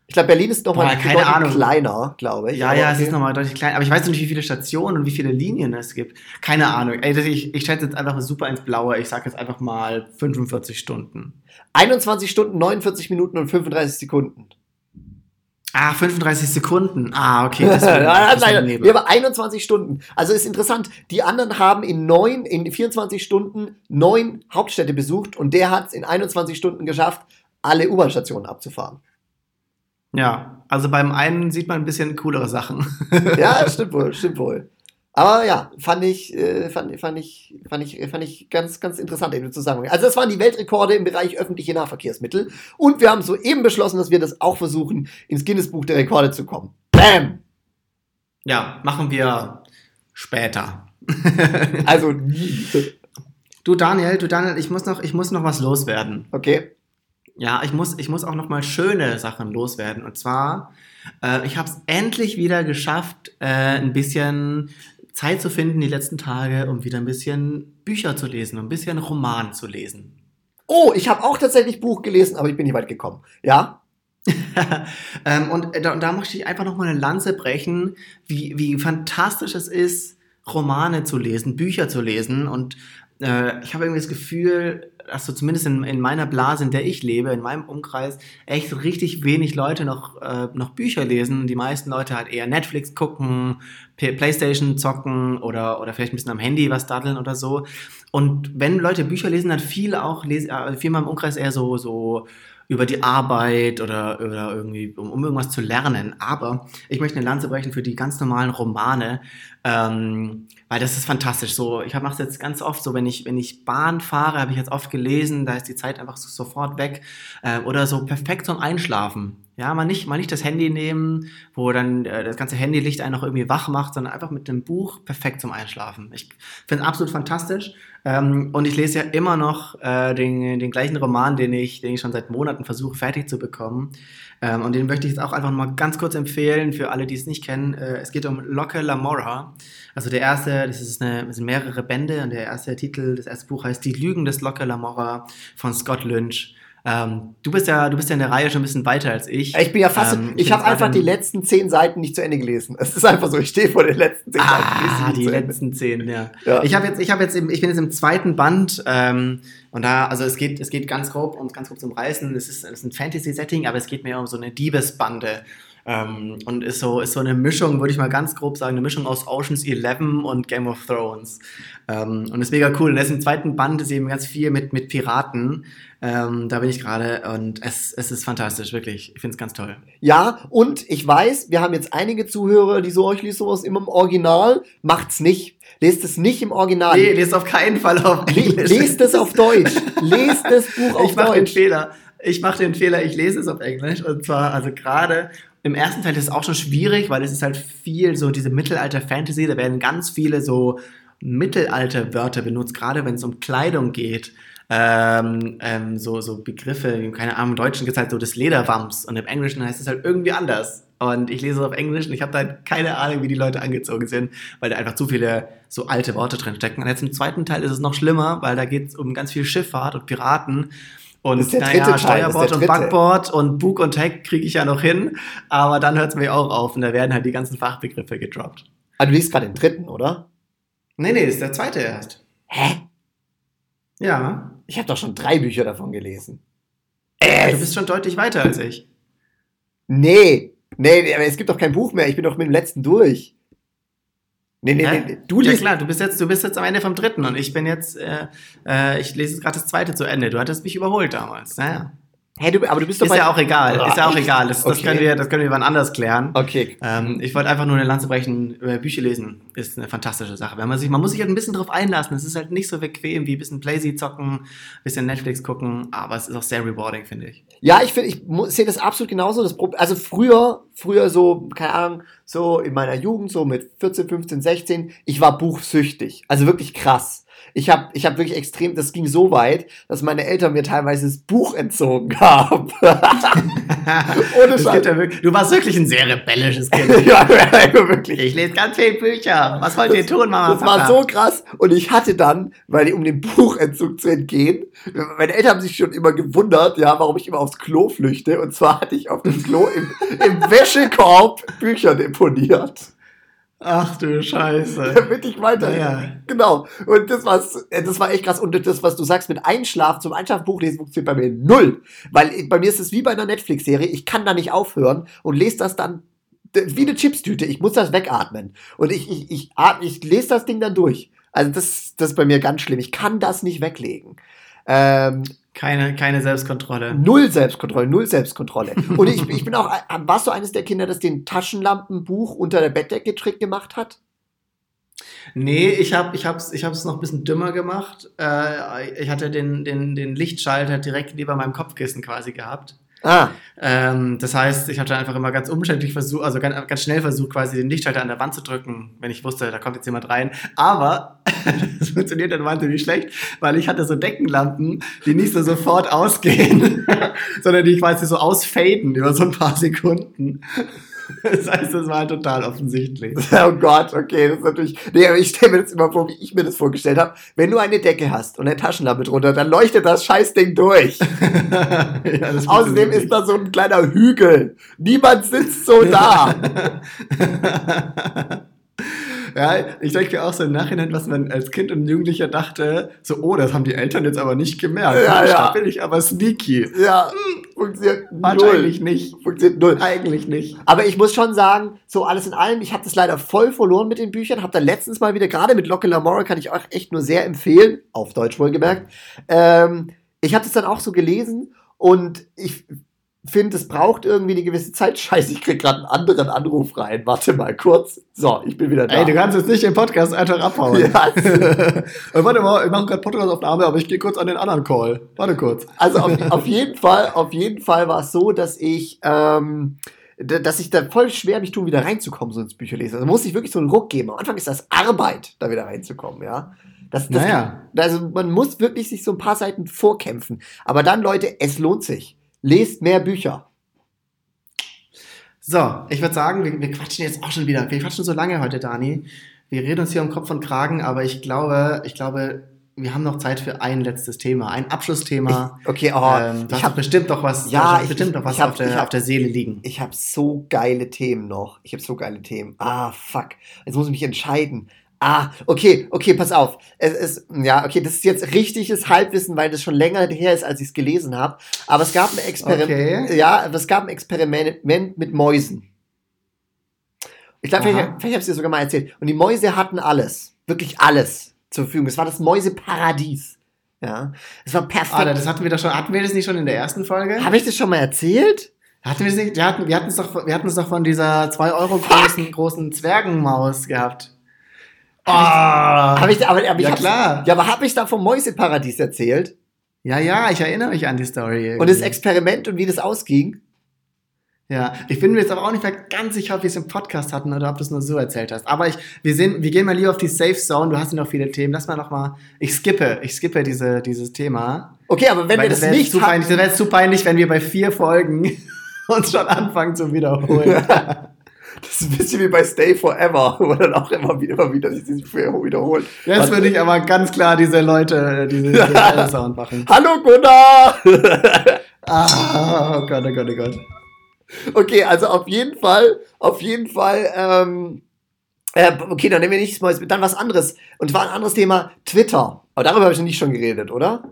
[0.10, 1.52] Ich glaube, Berlin ist noch mal keine bedeutend Ahnung.
[1.52, 2.60] kleiner, glaube ich.
[2.60, 3.08] Ja, ja, es okay.
[3.08, 3.76] ist nochmal deutlich kleiner.
[3.76, 6.18] Aber ich weiß nicht, wie viele Stationen und wie viele Linien es gibt.
[6.40, 7.00] Keine Ahnung.
[7.02, 8.98] Ey, ich, ich schätze jetzt einfach super ins Blaue.
[9.00, 11.34] Ich sage jetzt einfach mal 45 Stunden.
[11.74, 14.48] 21 Stunden, 49 Minuten und 35 Sekunden.
[15.80, 17.12] Ah, 35 Sekunden.
[17.14, 17.68] Ah, okay.
[17.68, 17.84] Das
[18.42, 20.00] Nein, wir haben 21 Stunden.
[20.16, 20.90] Also ist interessant.
[21.12, 25.94] Die anderen haben in neun, in 24 Stunden neun Hauptstädte besucht und der hat es
[25.94, 27.22] in 21 Stunden geschafft,
[27.62, 29.02] alle U-Bahn-Stationen abzufahren.
[30.14, 32.84] Ja, also beim einen sieht man ein bisschen coolere Sachen.
[33.38, 34.72] Ja, stimmt wohl, stimmt wohl.
[35.18, 39.34] Aber ja, fand ich, äh, fand, fand ich, fand ich, fand ich ganz, ganz interessant
[39.34, 39.90] in dem Zusammenhang.
[39.90, 42.52] Also das waren die Weltrekorde im Bereich öffentliche Nahverkehrsmittel.
[42.78, 46.46] Und wir haben soeben beschlossen, dass wir das auch versuchen, ins Guinness-Buch der Rekorde zu
[46.46, 46.76] kommen.
[46.92, 47.40] Bam!
[48.46, 49.64] Ja, machen wir
[50.14, 50.86] später.
[51.88, 52.68] Also nie.
[53.64, 56.28] Du Daniel, du Daniel, ich muss noch, ich muss noch was loswerden.
[56.32, 56.76] Okay.
[57.38, 60.04] Ja, ich muss, ich muss auch noch mal schöne Sachen loswerden.
[60.04, 60.74] Und zwar,
[61.24, 64.70] äh, ich habe es endlich wieder geschafft, äh, ein bisschen
[65.18, 68.70] Zeit zu finden die letzten Tage, um wieder ein bisschen Bücher zu lesen, um ein
[68.70, 70.16] bisschen Roman zu lesen.
[70.68, 73.24] Oh, ich habe auch tatsächlich Buch gelesen, aber ich bin nicht weit gekommen.
[73.42, 73.82] Ja?
[75.26, 77.96] ähm, und, da, und da möchte ich einfach noch mal eine Lanze brechen,
[78.28, 82.48] wie, wie fantastisch es ist, Romane zu lesen, Bücher zu lesen.
[82.48, 82.78] Und
[83.20, 86.86] äh, ich habe irgendwie das Gefühl, dass so zumindest in, in meiner Blase, in der
[86.86, 91.48] ich lebe, in meinem Umkreis, echt richtig wenig Leute noch, äh, noch Bücher lesen.
[91.48, 93.62] Die meisten Leute halt eher Netflix gucken,
[93.96, 97.66] Playstation zocken oder, oder vielleicht ein bisschen am Handy was daddeln oder so.
[98.12, 101.52] Und wenn Leute Bücher lesen, dann viel auch, lesen, äh, viel in meinem Umkreis eher
[101.52, 102.28] so, so
[102.68, 106.16] über die Arbeit oder, oder irgendwie, um, um irgendwas zu lernen.
[106.20, 109.22] Aber ich möchte eine Lanze brechen für die ganz normalen Romane,
[109.64, 111.54] ähm, weil das ist fantastisch.
[111.54, 114.52] So, ich mache es jetzt ganz oft so, wenn ich, wenn ich Bahn fahre, habe
[114.52, 117.02] ich jetzt oft gelesen, da ist die Zeit einfach so, sofort weg.
[117.42, 119.47] Äh, oder so perfekt zum Einschlafen.
[119.60, 123.14] Ja, mal nicht, mal nicht das Handy nehmen, wo dann äh, das ganze Handylicht einen
[123.14, 126.12] noch irgendwie wach macht, sondern einfach mit dem Buch perfekt zum Einschlafen.
[126.14, 126.30] Ich
[126.68, 127.74] finde es absolut fantastisch.
[128.06, 131.96] Ähm, und ich lese ja immer noch äh, den, den gleichen Roman, den ich, den
[131.96, 133.94] ich schon seit Monaten versuche fertig zu bekommen.
[134.44, 137.16] Ähm, und den möchte ich jetzt auch einfach mal ganz kurz empfehlen für alle, die
[137.16, 137.74] es nicht kennen.
[137.74, 139.56] Äh, es geht um Locke Lamora.
[139.96, 143.26] Also der erste, das, ist eine, das sind mehrere Bände und der erste Titel, das
[143.26, 146.54] erste Buch heißt Die Lügen des Locke Lamora von Scott Lynch.
[146.90, 149.28] Ähm, du bist ja, du bist ja in der Reihe schon ein bisschen weiter als
[149.28, 149.54] ich.
[149.58, 152.24] Ich bin ja fast, Ähm, ich bin habe einfach die letzten zehn Seiten nicht zu
[152.24, 152.78] Ende gelesen.
[152.80, 154.64] Es ist einfach so, ich stehe vor den letzten zehn Seiten.
[154.64, 156.32] Ah, nicht die letzten zehn, ja.
[156.46, 156.64] Ja.
[156.64, 159.82] Ich habe jetzt, ich habe jetzt, im, ich bin jetzt im zweiten Band ähm, und
[159.82, 162.34] da, also es geht, es geht ganz grob um ganz grob zum Reißen.
[162.38, 165.42] Es ist, es ist ein Fantasy-Setting, aber es geht mehr um so eine Diebesbande.
[165.90, 168.82] Ähm, und ist so, ist so eine Mischung, würde ich mal ganz grob sagen, eine
[168.82, 171.40] Mischung aus Oceans 11 und Game of Thrones.
[171.88, 172.92] Ähm, und ist mega cool.
[172.92, 175.66] Und das im zweiten Band ist eben ganz viel mit, mit Piraten.
[176.00, 179.14] Ähm, da bin ich gerade und es, es ist fantastisch, wirklich.
[179.16, 179.78] Ich finde es ganz toll.
[180.00, 183.64] Ja, und ich weiß, wir haben jetzt einige Zuhörer, die so, "Oh, ich lese sowas
[183.64, 184.62] immer im Original.
[184.84, 185.58] Macht's nicht.
[185.80, 186.98] Lest es nicht im Original.
[186.98, 188.70] Nee, lest auf keinen Fall auf Englisch.
[188.70, 189.74] lest es auf Deutsch.
[190.02, 191.54] Lest das Buch auf ich mache den Deutsch.
[191.54, 191.92] Fehler.
[192.24, 194.04] Ich mache den Fehler, ich lese es auf Englisch.
[194.04, 195.30] Und zwar, also gerade
[195.64, 198.50] im ersten Teil ist es auch schon schwierig, weil es ist halt viel so diese
[198.50, 199.48] Mittelalter-Fantasy.
[199.48, 200.80] Da werden ganz viele so
[201.22, 204.34] Mittelalter-Wörter benutzt, gerade wenn es um Kleidung geht.
[204.70, 209.06] Ähm, ähm, so, so Begriffe, keine Ahnung, im Deutschen gibt es halt so das Lederwams
[209.06, 210.84] und im Englischen heißt es halt irgendwie anders.
[211.00, 213.36] Und ich lese es auf Englisch und ich habe da halt keine Ahnung, wie die
[213.36, 216.82] Leute angezogen sind, weil da einfach zu viele so alte Worte drin stecken.
[216.82, 219.32] Und jetzt im zweiten Teil ist es noch schlimmer, weil da geht es um ganz
[219.32, 220.72] viel Schifffahrt und Piraten.
[221.22, 222.68] Und naja, Steuerbord und dritte.
[222.68, 225.18] Backbord und Bug und Heck kriege ich ja noch hin.
[225.50, 228.66] Aber dann hört es mir auch auf und da werden halt die ganzen Fachbegriffe gedroppt.
[228.98, 230.30] Ah, du liest gerade den dritten, oder?
[230.98, 232.26] Nee, nee, das ist der zweite erst.
[232.48, 232.82] Hä?
[234.00, 234.57] Ja.
[234.68, 236.40] Ich habe doch schon drei Bücher davon gelesen.
[237.20, 238.88] Du bist schon deutlich weiter als ich.
[239.88, 240.54] Nee.
[240.76, 242.08] Nee, aber es gibt doch kein Buch mehr.
[242.08, 243.36] Ich bin doch mit dem letzten durch.
[244.62, 245.04] Nee, nee, Hä?
[245.08, 245.18] nee.
[245.28, 245.62] Du ja liest.
[245.62, 247.96] klar, du bist jetzt, du bist jetzt am Ende vom dritten und ich bin jetzt,
[247.96, 248.28] äh,
[248.68, 250.30] äh, ich lese jetzt gerade das zweite zu Ende.
[250.30, 251.58] Du hattest mich überholt damals.
[251.58, 251.94] Naja.
[252.40, 253.88] Hä, du, aber du bist doch Ist ja auch egal.
[253.88, 254.48] Ist ja auch egal.
[254.48, 254.88] Das, das, Okay.
[254.88, 256.32] können wir, das können wir wann anders klären.
[256.36, 256.78] Okay.
[256.84, 258.62] Ähm, ich wollte einfach nur eine Lanze brechen.
[258.62, 260.56] Äh, Bücher lesen ist eine fantastische Sache.
[260.58, 262.16] Wenn man, sich, man muss sich halt ein bisschen drauf einlassen.
[262.16, 264.40] Es ist halt nicht so bequem wie ein bisschen Playsee zocken, ein
[264.84, 267.44] bisschen Netflix gucken, aber es ist auch sehr rewarding, finde ich.
[267.60, 268.22] Ja, ich finde, ich
[268.54, 269.42] sehe das absolut genauso.
[269.42, 274.08] Das Pro also früher, früher so, keine Ahnung, so in meiner Jugend, so mit 14,
[274.08, 276.24] 15, 16, ich war buchsüchtig.
[276.28, 277.26] Also wirklich krass.
[277.58, 281.08] Ich habe ich hab wirklich extrem, das ging so weit, dass meine Eltern mir teilweise
[281.08, 282.68] das Buch entzogen haben.
[284.44, 284.86] Ohne Scheiß.
[284.86, 286.88] ja du warst wirklich ein sehr rebellisches Kind.
[287.08, 288.20] ja, wirklich.
[288.20, 289.58] Ich lese ganz viele Bücher.
[289.60, 290.54] Was wollt ihr tun, Mama?
[290.54, 290.88] Das war Papa?
[290.88, 291.44] so krass.
[291.58, 294.68] Und ich hatte dann, weil um dem Buchentzug zu entgehen,
[295.18, 298.40] meine Eltern haben sich schon immer gewundert, ja, warum ich immer aufs Klo flüchte.
[298.40, 299.90] Und zwar hatte ich auf dem Klo im,
[300.24, 302.94] im Wäschekorb Bücher deponiert.
[303.60, 304.94] Ach du Scheiße.
[304.96, 305.70] Damit ich weiter.
[305.70, 306.18] Naja.
[306.28, 306.68] Genau.
[306.86, 307.40] Und das war,
[307.72, 308.40] das war echt krass.
[308.40, 311.82] Und das, was du sagst mit Einschlafen, zum Einschlafen Buch lesen, funktioniert bei mir null.
[312.12, 313.88] Weil ich- bei mir ist es wie bei einer Netflix-Serie.
[313.88, 316.04] Ich kann da nicht aufhören und lese das dann
[316.54, 317.46] wie eine Chipstüte.
[317.46, 318.54] Ich muss das wegatmen.
[318.78, 321.12] Und ich, ich, ich, atme, ich lese das Ding dann durch.
[321.32, 322.80] Also das, das ist bei mir ganz schlimm.
[322.80, 324.16] Ich kann das nicht weglegen.
[324.68, 325.24] Ähm,
[325.58, 326.94] Keine, keine Selbstkontrolle.
[326.94, 328.76] null Selbstkontrolle, null Selbstkontrolle.
[328.96, 329.72] Und ich, ich bin auch,
[330.06, 333.98] warst du eines der Kinder, das den Taschenlampenbuch unter der Bettdecke Trick gemacht hat?
[335.34, 338.08] Nee, ich habe ich hab's, ich hab's noch ein bisschen dümmer gemacht.
[338.20, 342.76] Äh, ich hatte den, den, den Lichtschalter direkt neben meinem Kopfkissen quasi gehabt.
[343.04, 343.30] Ah,
[343.60, 347.32] Ähm, das heißt, ich hatte einfach immer ganz umständlich versucht, also ganz, ganz schnell versucht,
[347.32, 350.08] quasi den Lichtschalter an der Wand zu drücken, wenn ich wusste, da kommt jetzt jemand
[350.10, 350.30] rein.
[350.56, 351.20] Aber
[351.80, 356.86] das funktioniert dann wahnsinnig schlecht, weil ich hatte so Deckenlampen, die nicht so sofort ausgehen,
[357.44, 360.42] sondern die quasi so ausfaden über so ein paar Sekunden.
[361.24, 363.16] Das heißt, das war halt total offensichtlich.
[363.48, 364.78] Oh Gott, okay, das ist natürlich.
[364.94, 367.14] Nee, aber ich stelle mir das immer vor, wie ich mir das vorgestellt habe.
[367.36, 371.00] Wenn du eine Decke hast und eine Taschenlampe drunter, dann leuchtet das Scheißding durch.
[371.60, 374.56] ja, Außerdem ist da so ein kleiner Hügel.
[374.78, 376.36] Niemand sitzt so da.
[379.38, 382.90] Ja, ich denke mir auch so im Nachhinein, was man als Kind und Jugendlicher dachte,
[383.04, 384.98] so, oh, das haben die Eltern jetzt aber nicht gemerkt.
[385.06, 385.34] Ja, ja.
[385.48, 386.68] Da bin ich aber sneaky.
[386.76, 387.12] ja,
[387.54, 388.92] funktioniert Wahrscheinlich null.
[388.92, 389.16] nicht.
[389.22, 389.78] Funktioniert null.
[389.80, 390.58] Eigentlich nicht.
[390.66, 393.88] Aber ich muss schon sagen, so alles in allem, ich habe das leider voll verloren
[393.88, 394.42] mit den Büchern.
[394.42, 397.24] Habe da letztens mal wieder, gerade mit Locke Lamora, kann ich auch echt nur sehr
[397.24, 398.92] empfehlen, auf Deutsch wohlgemerkt.
[399.28, 402.66] Ähm, ich habe das dann auch so gelesen und ich
[403.32, 404.98] finde, es braucht irgendwie eine gewisse Zeit.
[405.00, 407.02] Scheiße, ich krieg gerade einen anderen Anruf rein.
[407.06, 408.02] Warte mal kurz.
[408.14, 408.96] So, ich bin wieder da.
[408.96, 410.80] Ey, du kannst jetzt nicht den Podcast einfach abhauen.
[410.80, 411.12] Ja.
[412.14, 415.02] Äh, Warte mal, ich mache gerade Podcast-Aufnahme, aber ich gehe kurz an den anderen Call.
[415.16, 415.66] Warte kurz.
[415.78, 419.78] Also auf, auf jeden Fall, auf jeden Fall war es so, dass ich, ähm,
[420.18, 422.96] dass ich da voll schwer mich tun, wieder reinzukommen, so ins Bücherlesen.
[422.96, 424.10] Also muss ich wirklich so einen Ruck geben.
[424.10, 426.54] Am Anfang ist das Arbeit, da wieder reinzukommen, ja.
[426.90, 427.62] Das, das, Naja.
[427.76, 430.42] Also man muss wirklich sich so ein paar Seiten vorkämpfen.
[430.66, 432.17] Aber dann, Leute, es lohnt sich.
[432.48, 433.50] Lest mehr Bücher.
[435.42, 437.70] So, ich würde sagen, wir, wir quatschen jetzt auch schon wieder.
[437.70, 439.04] Wir quatschen so lange heute, Dani.
[439.50, 443.04] Wir reden uns hier um Kopf und Kragen, aber ich glaube, ich glaube, wir haben
[443.04, 445.60] noch Zeit für ein letztes Thema, ein Abschlussthema.
[445.62, 448.52] Ich, okay, oh, ähm, ich habe bestimmt noch was, ja, ich, bestimmt noch was hab,
[448.52, 449.60] auf, der, hab, auf der Seele liegen.
[449.64, 451.60] Ich habe so geile Themen noch.
[451.64, 452.56] Ich habe so geile Themen.
[452.60, 453.32] Ah, fuck.
[453.66, 454.70] Jetzt muss ich mich entscheiden.
[455.00, 456.58] Ah, okay, okay, pass auf.
[456.80, 460.44] Es ist, ja, okay, das ist jetzt richtiges Halbwissen, weil das schon länger her ist,
[460.44, 461.38] als ich es gelesen habe.
[461.68, 463.10] Aber es gab ein Experiment.
[463.10, 463.16] Okay.
[463.16, 465.70] Ja, es gab ein Experiment mit Mäusen.
[467.42, 468.96] Ich glaube, vielleicht, vielleicht habe ich es dir sogar mal erzählt.
[469.00, 470.36] Und die Mäuse hatten alles.
[470.48, 471.88] Wirklich alles zur Verfügung.
[471.88, 473.38] Es war das Mäuseparadies.
[473.80, 474.96] Ja, es war perfekt.
[474.96, 475.72] Ah, das hatten wir doch schon.
[475.72, 477.24] Hatten wir das nicht schon in der ersten Folge?
[477.24, 478.52] Habe ich das schon mal erzählt?
[478.82, 479.36] Hatten wir es nicht?
[479.36, 482.32] Wir hatten, wir hatten es doch, wir hatten es doch von dieser 2 Euro großen,
[482.32, 484.17] großen Zwergenmaus gehabt.
[485.08, 487.24] Oh, hab ich, aber, aber ja, klar.
[487.26, 489.38] Ja, aber habe ich da vom Mäuseparadies erzählt?
[489.84, 491.46] Ja, ja, ich erinnere mich an die Story.
[491.46, 491.62] Irgendwie.
[491.62, 493.40] Und das Experiment und wie das ausging?
[494.50, 496.68] Ja, ich bin mir jetzt aber auch nicht mehr ganz sicher, ob wir es im
[496.68, 498.48] Podcast hatten oder ob du es nur so erzählt hast.
[498.48, 500.72] Aber ich, wir, sehen, wir gehen mal lieber auf die Safe Zone.
[500.72, 501.54] Du hast ja noch viele Themen.
[501.54, 502.16] Lass mal noch mal.
[502.40, 504.78] Ich skippe, ich skippe diese, dieses Thema.
[504.90, 507.30] Okay, aber wenn wir das, das nicht zu peinlich, das wäre zu peinlich, wenn wir
[507.30, 508.30] bei vier Folgen
[508.90, 510.66] uns schon anfangen zu wiederholen.
[511.62, 514.72] Das ist ein bisschen wie bei Stay Forever, wo dann auch immer wieder, immer wieder
[514.72, 515.86] sich wiederholt.
[516.06, 519.66] Jetzt würde ich aber ganz klar diese Leute, diese, diese Sound machen.
[519.70, 520.78] Hallo Gunnar!
[521.88, 523.60] ah, oh Gott, oh Gott, oh Gott.
[524.54, 527.82] Okay, also auf jeden Fall, auf jeden Fall, ähm,
[528.54, 530.56] äh, okay, dann nehmen wir nichts Neues, dann was anderes.
[530.80, 532.44] Und zwar ein anderes Thema, Twitter.
[532.56, 534.04] Aber darüber habe ich noch nicht schon geredet, oder?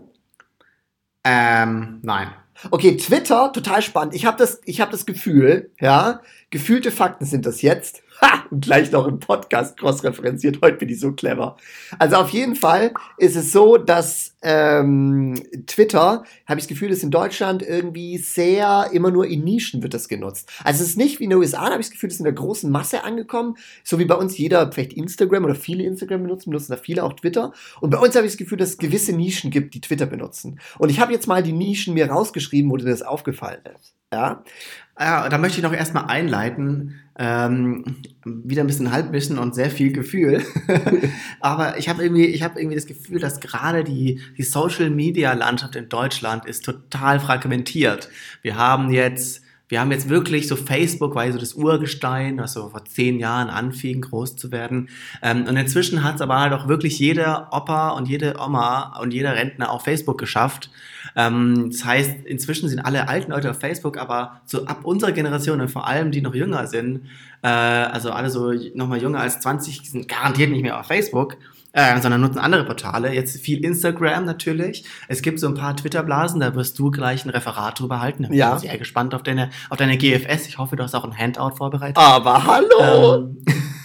[1.24, 2.28] Ähm, nein.
[2.70, 4.14] Okay, Twitter, total spannend.
[4.14, 8.02] Ich habe das, ich hab das Gefühl, ja, gefühlte Fakten sind das jetzt.
[8.22, 8.44] Ha!
[8.50, 10.60] Und gleich noch im Podcast cross-referenziert.
[10.62, 11.58] Heute bin ich so clever.
[11.98, 15.34] Also auf jeden Fall ist es so, dass ähm,
[15.66, 19.92] Twitter, habe ich das Gefühl, ist in Deutschland irgendwie sehr, immer nur in Nischen wird
[19.92, 20.50] das genutzt.
[20.64, 22.24] Also es ist nicht wie in den USA, habe ich das Gefühl, es ist in
[22.24, 23.56] der großen Masse angekommen.
[23.84, 27.12] So wie bei uns jeder vielleicht Instagram oder viele Instagram benutzen, benutzen da viele auch
[27.12, 27.52] Twitter.
[27.82, 30.58] Und bei uns habe ich das Gefühl, dass es gewisse Nischen gibt, die Twitter benutzen.
[30.78, 33.92] Und ich habe jetzt mal die Nischen mir rausgeschrieben, wo dir das aufgefallen ist.
[34.12, 34.44] Ja.
[34.98, 37.00] Ja, da möchte ich noch erstmal einleiten.
[37.18, 37.84] Ähm,
[38.24, 40.42] wieder ein bisschen Halbwissen und sehr viel Gefühl.
[41.40, 45.32] Aber ich habe irgendwie, ich habe irgendwie das Gefühl, dass gerade die, die Social Media
[45.32, 48.08] Landschaft in Deutschland ist total fragmentiert.
[48.42, 52.68] Wir haben jetzt wir haben jetzt wirklich so Facebook, war so das Urgestein, was so
[52.68, 54.88] vor zehn Jahren anfing, groß zu werden.
[55.22, 59.12] Ähm, und inzwischen hat es aber halt auch wirklich jeder Opa und jede Oma und
[59.12, 60.70] jeder Rentner auf Facebook geschafft.
[61.16, 65.60] Ähm, das heißt, inzwischen sind alle alten Leute auf Facebook, aber so ab unserer Generation
[65.60, 67.06] und vor allem die noch jünger sind,
[67.42, 71.38] äh, also alle so nochmal jünger als 20, sind garantiert nicht mehr auf Facebook
[71.76, 73.12] äh, sondern nutzen andere Portale.
[73.12, 74.84] Jetzt viel Instagram natürlich.
[75.08, 78.22] Es gibt so ein paar Twitter-Blasen, da wirst du gleich ein Referat drüber halten.
[78.22, 78.58] Da bin ja.
[78.58, 80.48] sehr gespannt auf deine, auf deine GFS.
[80.48, 81.98] Ich hoffe, du hast auch ein Handout vorbereitet.
[81.98, 83.16] Aber hallo!
[83.16, 83.36] Ähm,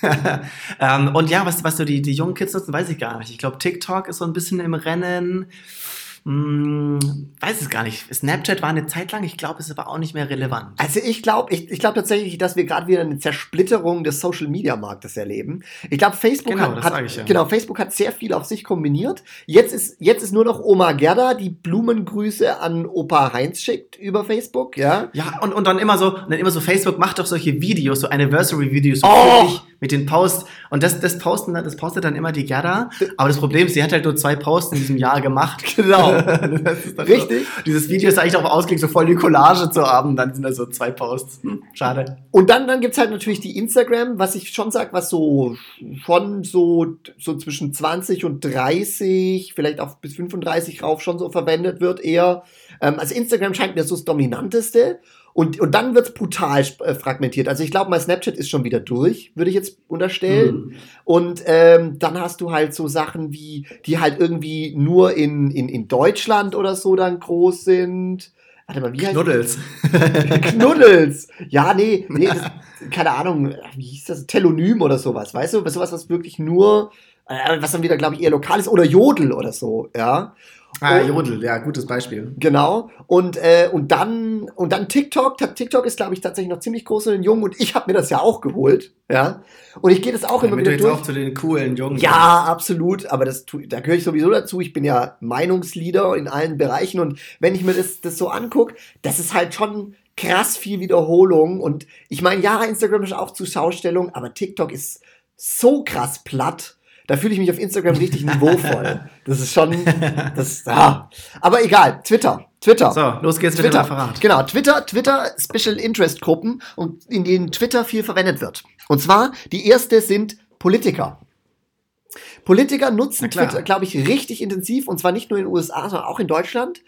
[0.79, 3.29] ähm, und ja, was, was so die, die jungen Kids nutzen, weiß ich gar nicht.
[3.29, 5.47] Ich glaube, TikTok ist so ein bisschen im Rennen.
[6.23, 6.99] Hm,
[7.39, 8.13] weiß es gar nicht.
[8.13, 10.79] Snapchat war eine Zeit lang, ich glaube, es ist aber auch nicht mehr relevant.
[10.79, 14.47] Also ich glaube, ich, ich glaube tatsächlich, dass wir gerade wieder eine Zersplitterung des Social
[14.47, 15.63] Media Marktes erleben.
[15.89, 17.23] Ich glaube, Facebook genau, hat, hat ja.
[17.23, 19.23] genau, Facebook hat sehr viel auf sich kombiniert.
[19.47, 24.23] Jetzt ist, jetzt ist nur noch Oma Gerda, die Blumengrüße an Opa Heinz schickt über
[24.23, 25.09] Facebook, ja.
[25.13, 28.09] Ja, und, und dann immer so, dann immer so, Facebook macht doch solche Videos, so
[28.09, 29.70] Anniversary-Videos, so oh!
[29.81, 30.45] Mit den Posts.
[30.69, 32.91] Und das, das posten, das postet dann immer die Gerda.
[33.17, 35.65] Aber das Problem ist, sie hat halt nur zwei Posts in diesem Jahr gemacht.
[35.81, 36.11] Genau.
[36.97, 37.47] Richtig.
[37.47, 40.15] So, dieses Video ist eigentlich darauf ausgelegt, so voll die Collage zu haben.
[40.15, 41.41] Dann sind da so zwei Posts.
[41.41, 42.17] Hm, schade.
[42.29, 45.55] Und dann, dann gibt's halt natürlich die Instagram, was ich schon sag, was so
[46.03, 51.81] schon so, so zwischen 20 und 30, vielleicht auch bis 35 rauf schon so verwendet
[51.81, 52.43] wird eher.
[52.79, 54.99] Ähm, also Instagram scheint mir so das Dominanteste.
[55.33, 57.47] Und, und dann wird's brutal äh, fragmentiert.
[57.47, 60.55] Also ich glaube, mein Snapchat ist schon wieder durch, würde ich jetzt unterstellen.
[60.55, 60.73] Mhm.
[61.05, 65.69] Und ähm, dann hast du halt so Sachen wie, die halt irgendwie nur in, in,
[65.69, 68.31] in Deutschland oder so dann groß sind.
[68.67, 69.57] Warte mal, wie heißt Knuddels.
[70.41, 71.27] Knuddels.
[71.49, 72.41] Ja, nee, nee, das,
[72.89, 74.27] keine Ahnung, wie hieß das?
[74.27, 75.69] Telonym oder sowas, weißt du?
[75.69, 76.91] Sowas, was wirklich nur,
[77.59, 80.35] was dann wieder, glaube ich, eher lokal ist oder Jodel oder so, ja.
[80.79, 82.33] Ah, und, Jodel, ja, gutes Beispiel.
[82.39, 82.89] Genau.
[83.05, 85.37] Und, äh, und dann, und dann TikTok.
[85.37, 87.93] TikTok ist, glaube ich, tatsächlich noch ziemlich groß in den Jungen und ich habe mir
[87.93, 88.93] das ja auch geholt.
[89.09, 89.43] Ja.
[89.81, 90.93] Und ich gehe das auch ja, immer wieder du durch.
[90.93, 91.97] auch zu den coolen Jungen.
[91.97, 93.05] Ja, absolut.
[93.07, 94.61] Aber das, da gehöre ich sowieso dazu.
[94.61, 98.73] Ich bin ja Meinungsleader in allen Bereichen und wenn ich mir das, das so angucke,
[99.01, 101.59] das ist halt schon krass viel Wiederholung.
[101.59, 105.01] Und ich meine, ja, Instagram ist auch Zuschaustellung, aber TikTok ist
[105.35, 106.77] so krass platt
[107.11, 109.01] da fühle ich mich auf Instagram richtig niveauvoll.
[109.25, 109.75] Das ist schon,
[110.33, 111.09] das, ah.
[111.41, 112.45] Aber egal, Twitter.
[112.61, 112.93] Twitter.
[112.93, 113.81] So, los geht's Twitter.
[113.81, 114.21] mit dem Referat.
[114.21, 118.63] Genau, Twitter, Twitter Special Interest Gruppen und in denen Twitter viel verwendet wird.
[118.87, 121.19] Und zwar, die erste sind Politiker.
[122.45, 123.29] Politiker nutzen.
[123.29, 126.27] Twitter, glaube ich, richtig intensiv und zwar nicht nur in den USA, sondern auch in
[126.27, 126.81] Deutschland.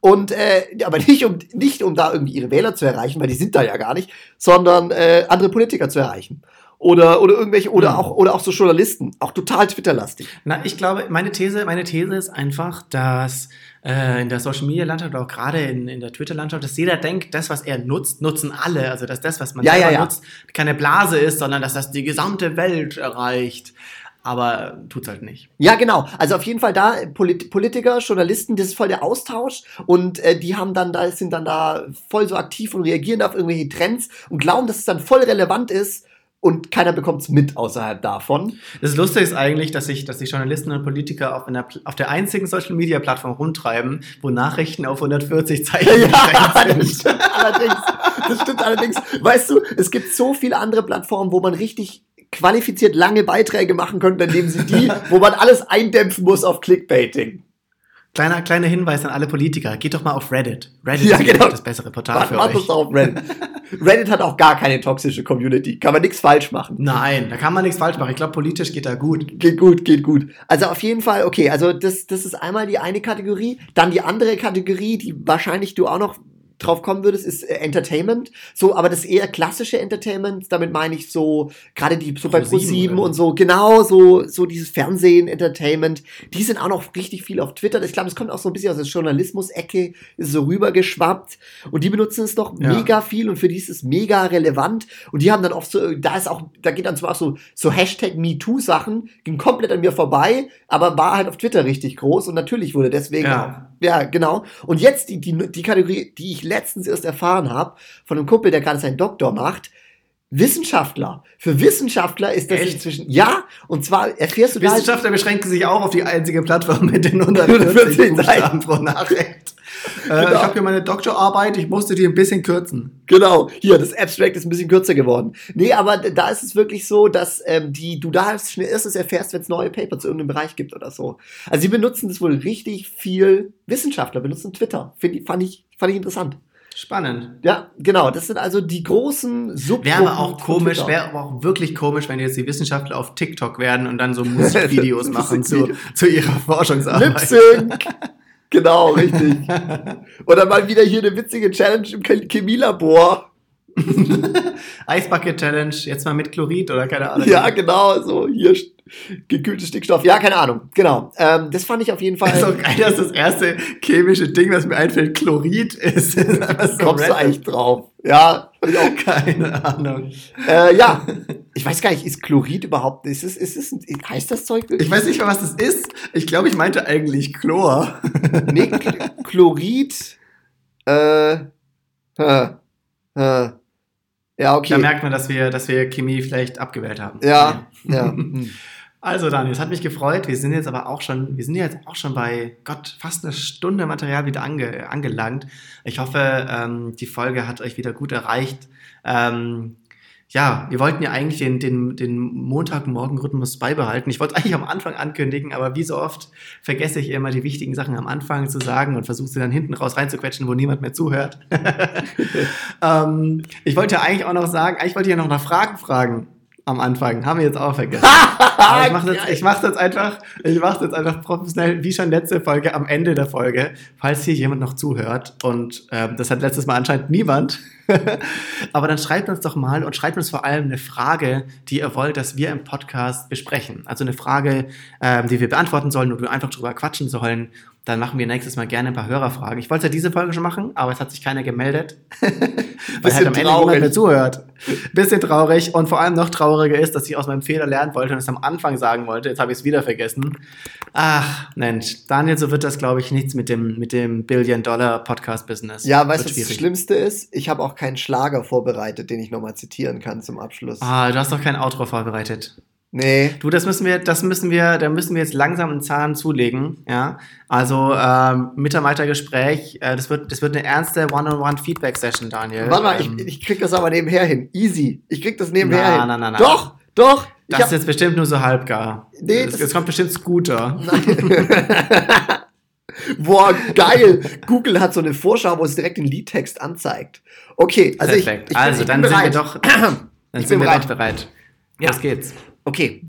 [0.00, 3.34] Und äh, aber nicht um, nicht um da irgendwie ihre Wähler zu erreichen, weil die
[3.34, 6.42] sind da ja gar nicht, sondern äh, andere Politiker zu erreichen.
[6.78, 7.96] Oder, oder irgendwelche, oder Mhm.
[7.96, 10.28] auch, oder auch so Journalisten, auch total Twitterlastig.
[10.44, 13.48] Na, ich glaube, meine These, meine These ist einfach, dass
[13.82, 16.76] äh, in der Social Media Landschaft, oder auch gerade in, in der Twitter Landschaft, dass
[16.76, 18.90] jeder denkt, das, was er nutzt, nutzen alle.
[18.90, 20.00] Also, dass das, was man Ja, selber ja, ja.
[20.00, 20.22] nutzt,
[20.52, 23.72] keine Blase ist, sondern dass das die gesamte Welt erreicht.
[24.22, 25.48] Aber tut's halt nicht.
[25.58, 26.08] Ja, genau.
[26.18, 30.36] Also auf jeden Fall da Polit Politiker, Journalisten, das ist voll der Austausch und äh,
[30.38, 34.08] die haben dann da sind dann da voll so aktiv und reagieren auf irgendwelche Trends
[34.28, 36.06] und glauben, dass es dann voll relevant ist
[36.46, 38.54] und keiner bekommt es mit außerhalb davon.
[38.80, 42.08] Das Lustige ist eigentlich, dass sich, dass sich Journalisten und Politiker auf, einer, auf der
[42.08, 47.00] einzigen Social Media Plattform rumtreiben, wo Nachrichten auf 140 Zeichen das sind.
[47.00, 47.82] stimmt allerdings.
[48.28, 48.96] Das stimmt allerdings.
[49.20, 53.98] Weißt du, es gibt so viele andere Plattformen, wo man richtig qualifiziert lange Beiträge machen
[53.98, 57.42] könnte, dann nehmen sie die, wo man alles eindämpfen muss auf Clickbaiting.
[58.16, 59.76] Kleiner, kleiner Hinweis an alle Politiker.
[59.76, 60.72] Geht doch mal auf Reddit.
[60.86, 61.48] Reddit Ja, ist genau.
[61.48, 62.66] das bessere Portal Macht für macht euch.
[62.66, 63.22] das auf Reddit.
[63.80, 65.78] Reddit hat auch gar keine toxische Community.
[65.78, 66.76] Kann man nichts falsch machen.
[66.78, 68.10] Nein, da kann man nichts falsch machen.
[68.10, 69.38] Ich glaube, politisch geht da gut.
[69.38, 70.28] Geht gut, geht gut.
[70.48, 73.60] Also auf jeden Fall, okay, also das, das ist einmal die eine Kategorie.
[73.74, 76.16] Dann die andere Kategorie, die wahrscheinlich du auch noch
[76.58, 78.30] drauf kommen würdest, ist äh, Entertainment.
[78.54, 82.96] So, aber das eher klassische Entertainment, damit meine ich so, gerade die so bei ProSieben
[82.96, 86.02] Pro7 oder und so, genau, so, so dieses Fernsehen, Entertainment,
[86.34, 87.82] die sind auch noch richtig viel auf Twitter.
[87.82, 91.38] Ich glaube, es kommt auch so ein bisschen aus der Journalismus-Ecke, ist so rübergeschwappt.
[91.70, 92.68] Und die benutzen es doch Ja.
[92.74, 94.86] mega viel und für die ist es mega relevant.
[95.12, 97.36] Und die haben dann oft so, da ist auch, da geht dann Beispiel auch so,
[97.54, 102.28] so Hashtag MeToo-Sachen, ging komplett an mir vorbei, aber war halt auf Twitter richtig groß
[102.28, 103.68] und natürlich wurde deswegen Ja.
[103.75, 104.44] auch ja, genau.
[104.66, 108.50] Und jetzt die, die, die Kategorie, die ich letztens erst erfahren habe, von einem Kumpel,
[108.50, 109.70] der gerade seinen Doktor macht.
[110.30, 111.22] Wissenschaftler.
[111.38, 112.74] Für Wissenschaftler ist das Echt?
[112.74, 116.86] inzwischen, ja, und zwar erfährst du da, Wissenschaftler beschränken sich auch auf die einzige Plattform
[116.86, 119.54] mit den 140 140 Buchstaben pro Nachricht.
[120.04, 120.32] Äh, Genau.
[120.32, 123.02] Ich habe hier meine Doktorarbeit, ich musste die ein bisschen kürzen.
[123.06, 125.34] genau, hier, das Abstract ist ein bisschen kürzer geworden.
[125.54, 128.94] Nee, aber da ist es wirklich so, dass ähm, die, du da als schnell erstes
[128.96, 131.18] erfährst, wenn es neue Paper zu irgendeinem Bereich gibt oder so.
[131.50, 134.94] Also sie benutzen das wohl richtig viel, Wissenschaftler benutzen Twitter.
[134.98, 136.36] Find, fand, ich, fand ich interessant.
[136.74, 137.30] Spannend.
[137.42, 139.84] Ja, genau, das sind also die großen Subgruppen.
[139.86, 143.58] Wäre aber auch komisch, wäre aber auch wirklich komisch, wenn jetzt die Wissenschaftler auf TikTok
[143.58, 147.08] werden und dann so Musikvideos machen zu, zu ihrer Forschungsarbeit.
[147.08, 147.84] Lip Sync.
[148.50, 149.34] genau, richtig.
[150.26, 153.25] Oder mal wieder hier eine witzige Challenge im Chem- Chemielabor.
[154.86, 157.28] Eisbucket Challenge, jetzt mal mit Chlorid oder keine Ahnung.
[157.28, 158.54] Ja, genau, so hier
[159.28, 160.04] gekühltes Stickstoff.
[160.04, 160.60] Ja, keine Ahnung.
[160.74, 161.12] Genau.
[161.16, 162.32] Ähm, das fand ich auf jeden Fall.
[162.36, 166.16] ist auch geil, dass das erste chemische Ding, was mir einfällt, Chlorid ist.
[166.56, 167.90] Das ist so kommst du eigentlich drauf?
[168.04, 168.94] Ja, ich auch.
[169.04, 170.12] Keine Ahnung.
[170.48, 171.04] Äh, ja,
[171.54, 173.74] ich weiß gar nicht, ist Chlorid überhaupt, ist es, ist es,
[174.08, 174.66] heißt das Zeug?
[174.70, 175.88] Ich weiß nicht mal, was das ist.
[176.12, 178.00] Ich glaube, ich meinte eigentlich Chlor.
[178.52, 179.94] Nee, Ch- Chlorid,
[180.86, 181.34] äh,
[182.18, 182.48] äh,
[183.16, 183.48] äh,
[184.38, 184.70] ja, okay.
[184.70, 187.20] Da merkt man, dass wir, dass wir Chemie vielleicht abgewählt haben.
[187.22, 188.14] Ja, ja.
[189.02, 190.26] Also Daniel, es hat mich gefreut.
[190.26, 193.32] Wir sind jetzt aber auch schon, wir sind jetzt auch schon bei Gott fast eine
[193.32, 195.46] Stunde Material wieder ange, angelangt.
[195.84, 198.66] Ich hoffe, ähm, die Folge hat euch wieder gut erreicht.
[199.04, 199.76] Ähm,
[200.28, 204.10] ja, wir wollten ja eigentlich den, den, den Montagmorgen-Rhythmus beibehalten.
[204.10, 206.30] Ich wollte es eigentlich am Anfang ankündigen, aber wie so oft
[206.62, 209.74] vergesse ich immer die wichtigen Sachen am Anfang zu sagen und versuche sie dann hinten
[209.74, 211.38] raus reinzuquetschen, wo niemand mehr zuhört.
[212.82, 215.78] ähm, ich wollte ja eigentlich auch noch sagen, eigentlich wollte ich ja noch nach Fragen
[215.78, 216.26] fragen
[216.64, 217.24] am Anfang.
[217.24, 218.04] Haben wir jetzt auch vergessen.
[218.58, 222.10] Aber ich mache jetzt, ich mach's jetzt einfach, ich mach's jetzt einfach professionell, wie schon
[222.10, 225.36] letzte Folge, am Ende der Folge, falls hier jemand noch zuhört.
[225.44, 227.60] Und ähm, das hat letztes Mal anscheinend niemand.
[228.72, 231.94] Aber dann schreibt uns doch mal und schreibt uns vor allem eine Frage, die ihr
[231.94, 233.82] wollt, dass wir im Podcast besprechen.
[233.86, 234.66] Also eine Frage,
[235.00, 237.48] ähm, die wir beantworten sollen oder wir einfach drüber quatschen sollen.
[237.86, 239.58] Dann machen wir nächstes Mal gerne ein paar Hörerfragen.
[239.58, 241.96] Ich wollte es ja diese Folge schon machen, aber es hat sich keiner gemeldet.
[242.20, 242.30] Weil
[243.00, 243.66] Bisschen halt am Ende traurig.
[243.66, 244.44] niemand mehr zuhört.
[244.92, 248.12] Bisschen traurig und vor allem noch trauriger ist, dass ich aus meinem Fehler lernen wollte
[248.12, 249.28] und es am Anfang sagen wollte.
[249.28, 250.36] Jetzt habe ich es wieder vergessen.
[250.94, 252.06] Ach, Mensch.
[252.08, 255.84] Daniel, so wird das, glaube ich, nichts mit dem, mit dem Billion-Dollar-Podcast-Business.
[255.84, 256.56] Ja, weißt du, was das.
[256.56, 257.28] Schlimmste ist?
[257.30, 260.80] Ich habe auch keinen Schlager vorbereitet, den ich nochmal zitieren kann zum Abschluss.
[260.82, 262.56] Ah, du hast doch kein Outro vorbereitet.
[262.92, 263.34] Nee.
[263.40, 266.78] Du, das müssen wir, das müssen wir, da müssen wir jetzt langsam einen Zahn zulegen,
[266.88, 267.18] ja.
[267.48, 272.70] Also ähm, Mitarbeitergespräch, äh, das wird, das wird eine ernste One-on-One-Feedback-Session, Daniel.
[272.70, 274.48] Warte mal, Ähm, ich, ich krieg das aber nebenher hin.
[274.52, 275.02] Easy.
[275.08, 276.08] Ich krieg das nebenher Na, hin.
[276.08, 276.38] na, na, na.
[276.38, 277.26] Doch, doch.
[277.48, 279.10] Das ist jetzt bestimmt nur so halbgar.
[279.20, 280.80] Nee, es, kommt bestimmt Scooter.
[283.18, 284.20] Boah, geil.
[284.46, 287.22] Google hat so eine Vorschau, wo es direkt den Liedtext anzeigt.
[287.56, 288.48] Okay, also ich, ich Perfekt.
[288.48, 289.34] bin, also ich dann bin sind wir bereit.
[289.34, 290.82] doch, dann Ich sind bin wir bereit.
[290.82, 291.28] doch bereit.
[291.80, 291.88] Ja.
[291.88, 292.34] Los geht's.
[292.64, 293.02] Okay.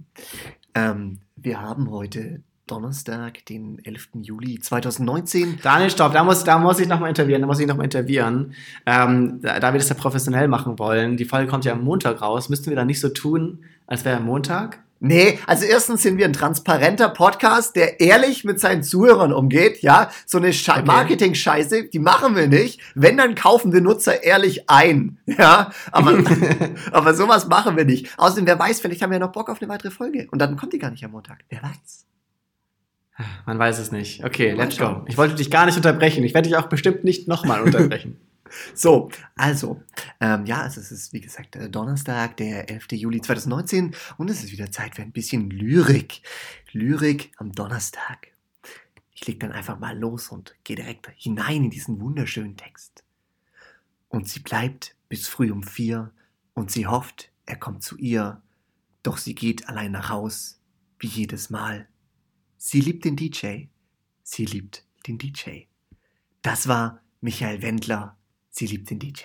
[0.75, 4.09] Ähm, wir haben heute Donnerstag, den 11.
[4.21, 5.59] Juli 2019.
[5.63, 8.53] Daniel, stopp, da muss, da muss ich nochmal intervieren, da muss ich nochmal intervieren.
[8.85, 12.21] Ähm, da, da wir das ja professionell machen wollen, die Folge kommt ja am Montag
[12.21, 14.83] raus, müssten wir da nicht so tun, als wäre Montag?
[14.99, 20.09] Nee, also erstens sind wir ein transparenter Podcast, der ehrlich mit seinen Zuhörern umgeht, ja.
[20.25, 20.83] So eine Okay.
[20.85, 22.81] Marketing-Scheiße, die machen wir nicht.
[22.95, 25.71] Wenn, dann kaufen wir Nutzer ehrlich ein, ja.
[25.91, 26.17] Aber,
[26.91, 28.09] aber sowas machen wir nicht.
[28.17, 30.27] Außerdem, wer weiß, vielleicht haben wir ja noch Bock auf eine weitere Folge.
[30.31, 31.39] Und dann kommt die gar nicht am Montag.
[31.49, 32.05] Wer weiß.
[33.45, 34.23] Man weiß es nicht.
[34.23, 35.03] Okay, let's go.
[35.07, 36.23] Ich wollte dich gar nicht unterbrechen.
[36.23, 38.19] Ich werde dich auch bestimmt nicht nochmal unterbrechen.
[38.73, 39.81] So, also,
[40.19, 42.87] ähm, ja, also es ist wie gesagt äh, Donnerstag, der 11.
[42.91, 46.21] Juli 2019 und es ist wieder Zeit für ein bisschen Lyrik.
[46.71, 48.27] Lyrik am Donnerstag.
[49.13, 53.03] Ich leg dann einfach mal los und gehe direkt hinein in diesen wunderschönen Text.
[54.09, 56.11] Und sie bleibt bis früh um vier
[56.53, 58.41] und sie hofft, er kommt zu ihr,
[59.03, 60.59] doch sie geht allein nach Haus,
[60.99, 61.87] wie jedes Mal.
[62.57, 63.65] Sie liebt den DJ,
[64.23, 65.65] sie liebt den DJ.
[66.41, 68.16] Das war Michael Wendler.
[68.57, 69.21] Sie liebt den DJ.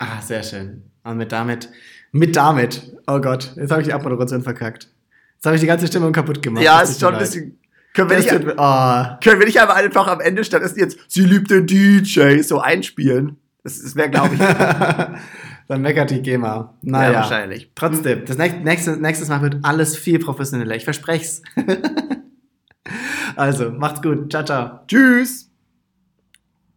[0.00, 0.90] Ah, sehr schön.
[1.04, 1.68] Und mit damit,
[2.10, 4.88] mit damit, oh Gott, jetzt habe ich die Abmoderation verkackt.
[5.36, 6.64] Jetzt habe ich die ganze Stimmung kaputt gemacht.
[6.64, 7.60] Ja, ist schon ein bisschen.
[7.94, 9.04] Können wir, nicht, oh.
[9.22, 13.36] können wir nicht aber einfach am Ende stattdessen jetzt Sie liebt den DJ so einspielen?
[13.62, 14.40] Das, das wäre, glaube ich,
[15.68, 16.56] Dann meckert die GEMA.
[16.56, 17.70] ja, Naja, wahrscheinlich.
[17.76, 20.74] trotzdem, das nächste, nächste, nächstes Mal wird alles viel professioneller.
[20.74, 21.42] Ich verspreche es.
[23.36, 24.32] also, macht's gut.
[24.32, 24.80] Ciao, ciao.
[24.88, 25.53] Tschüss!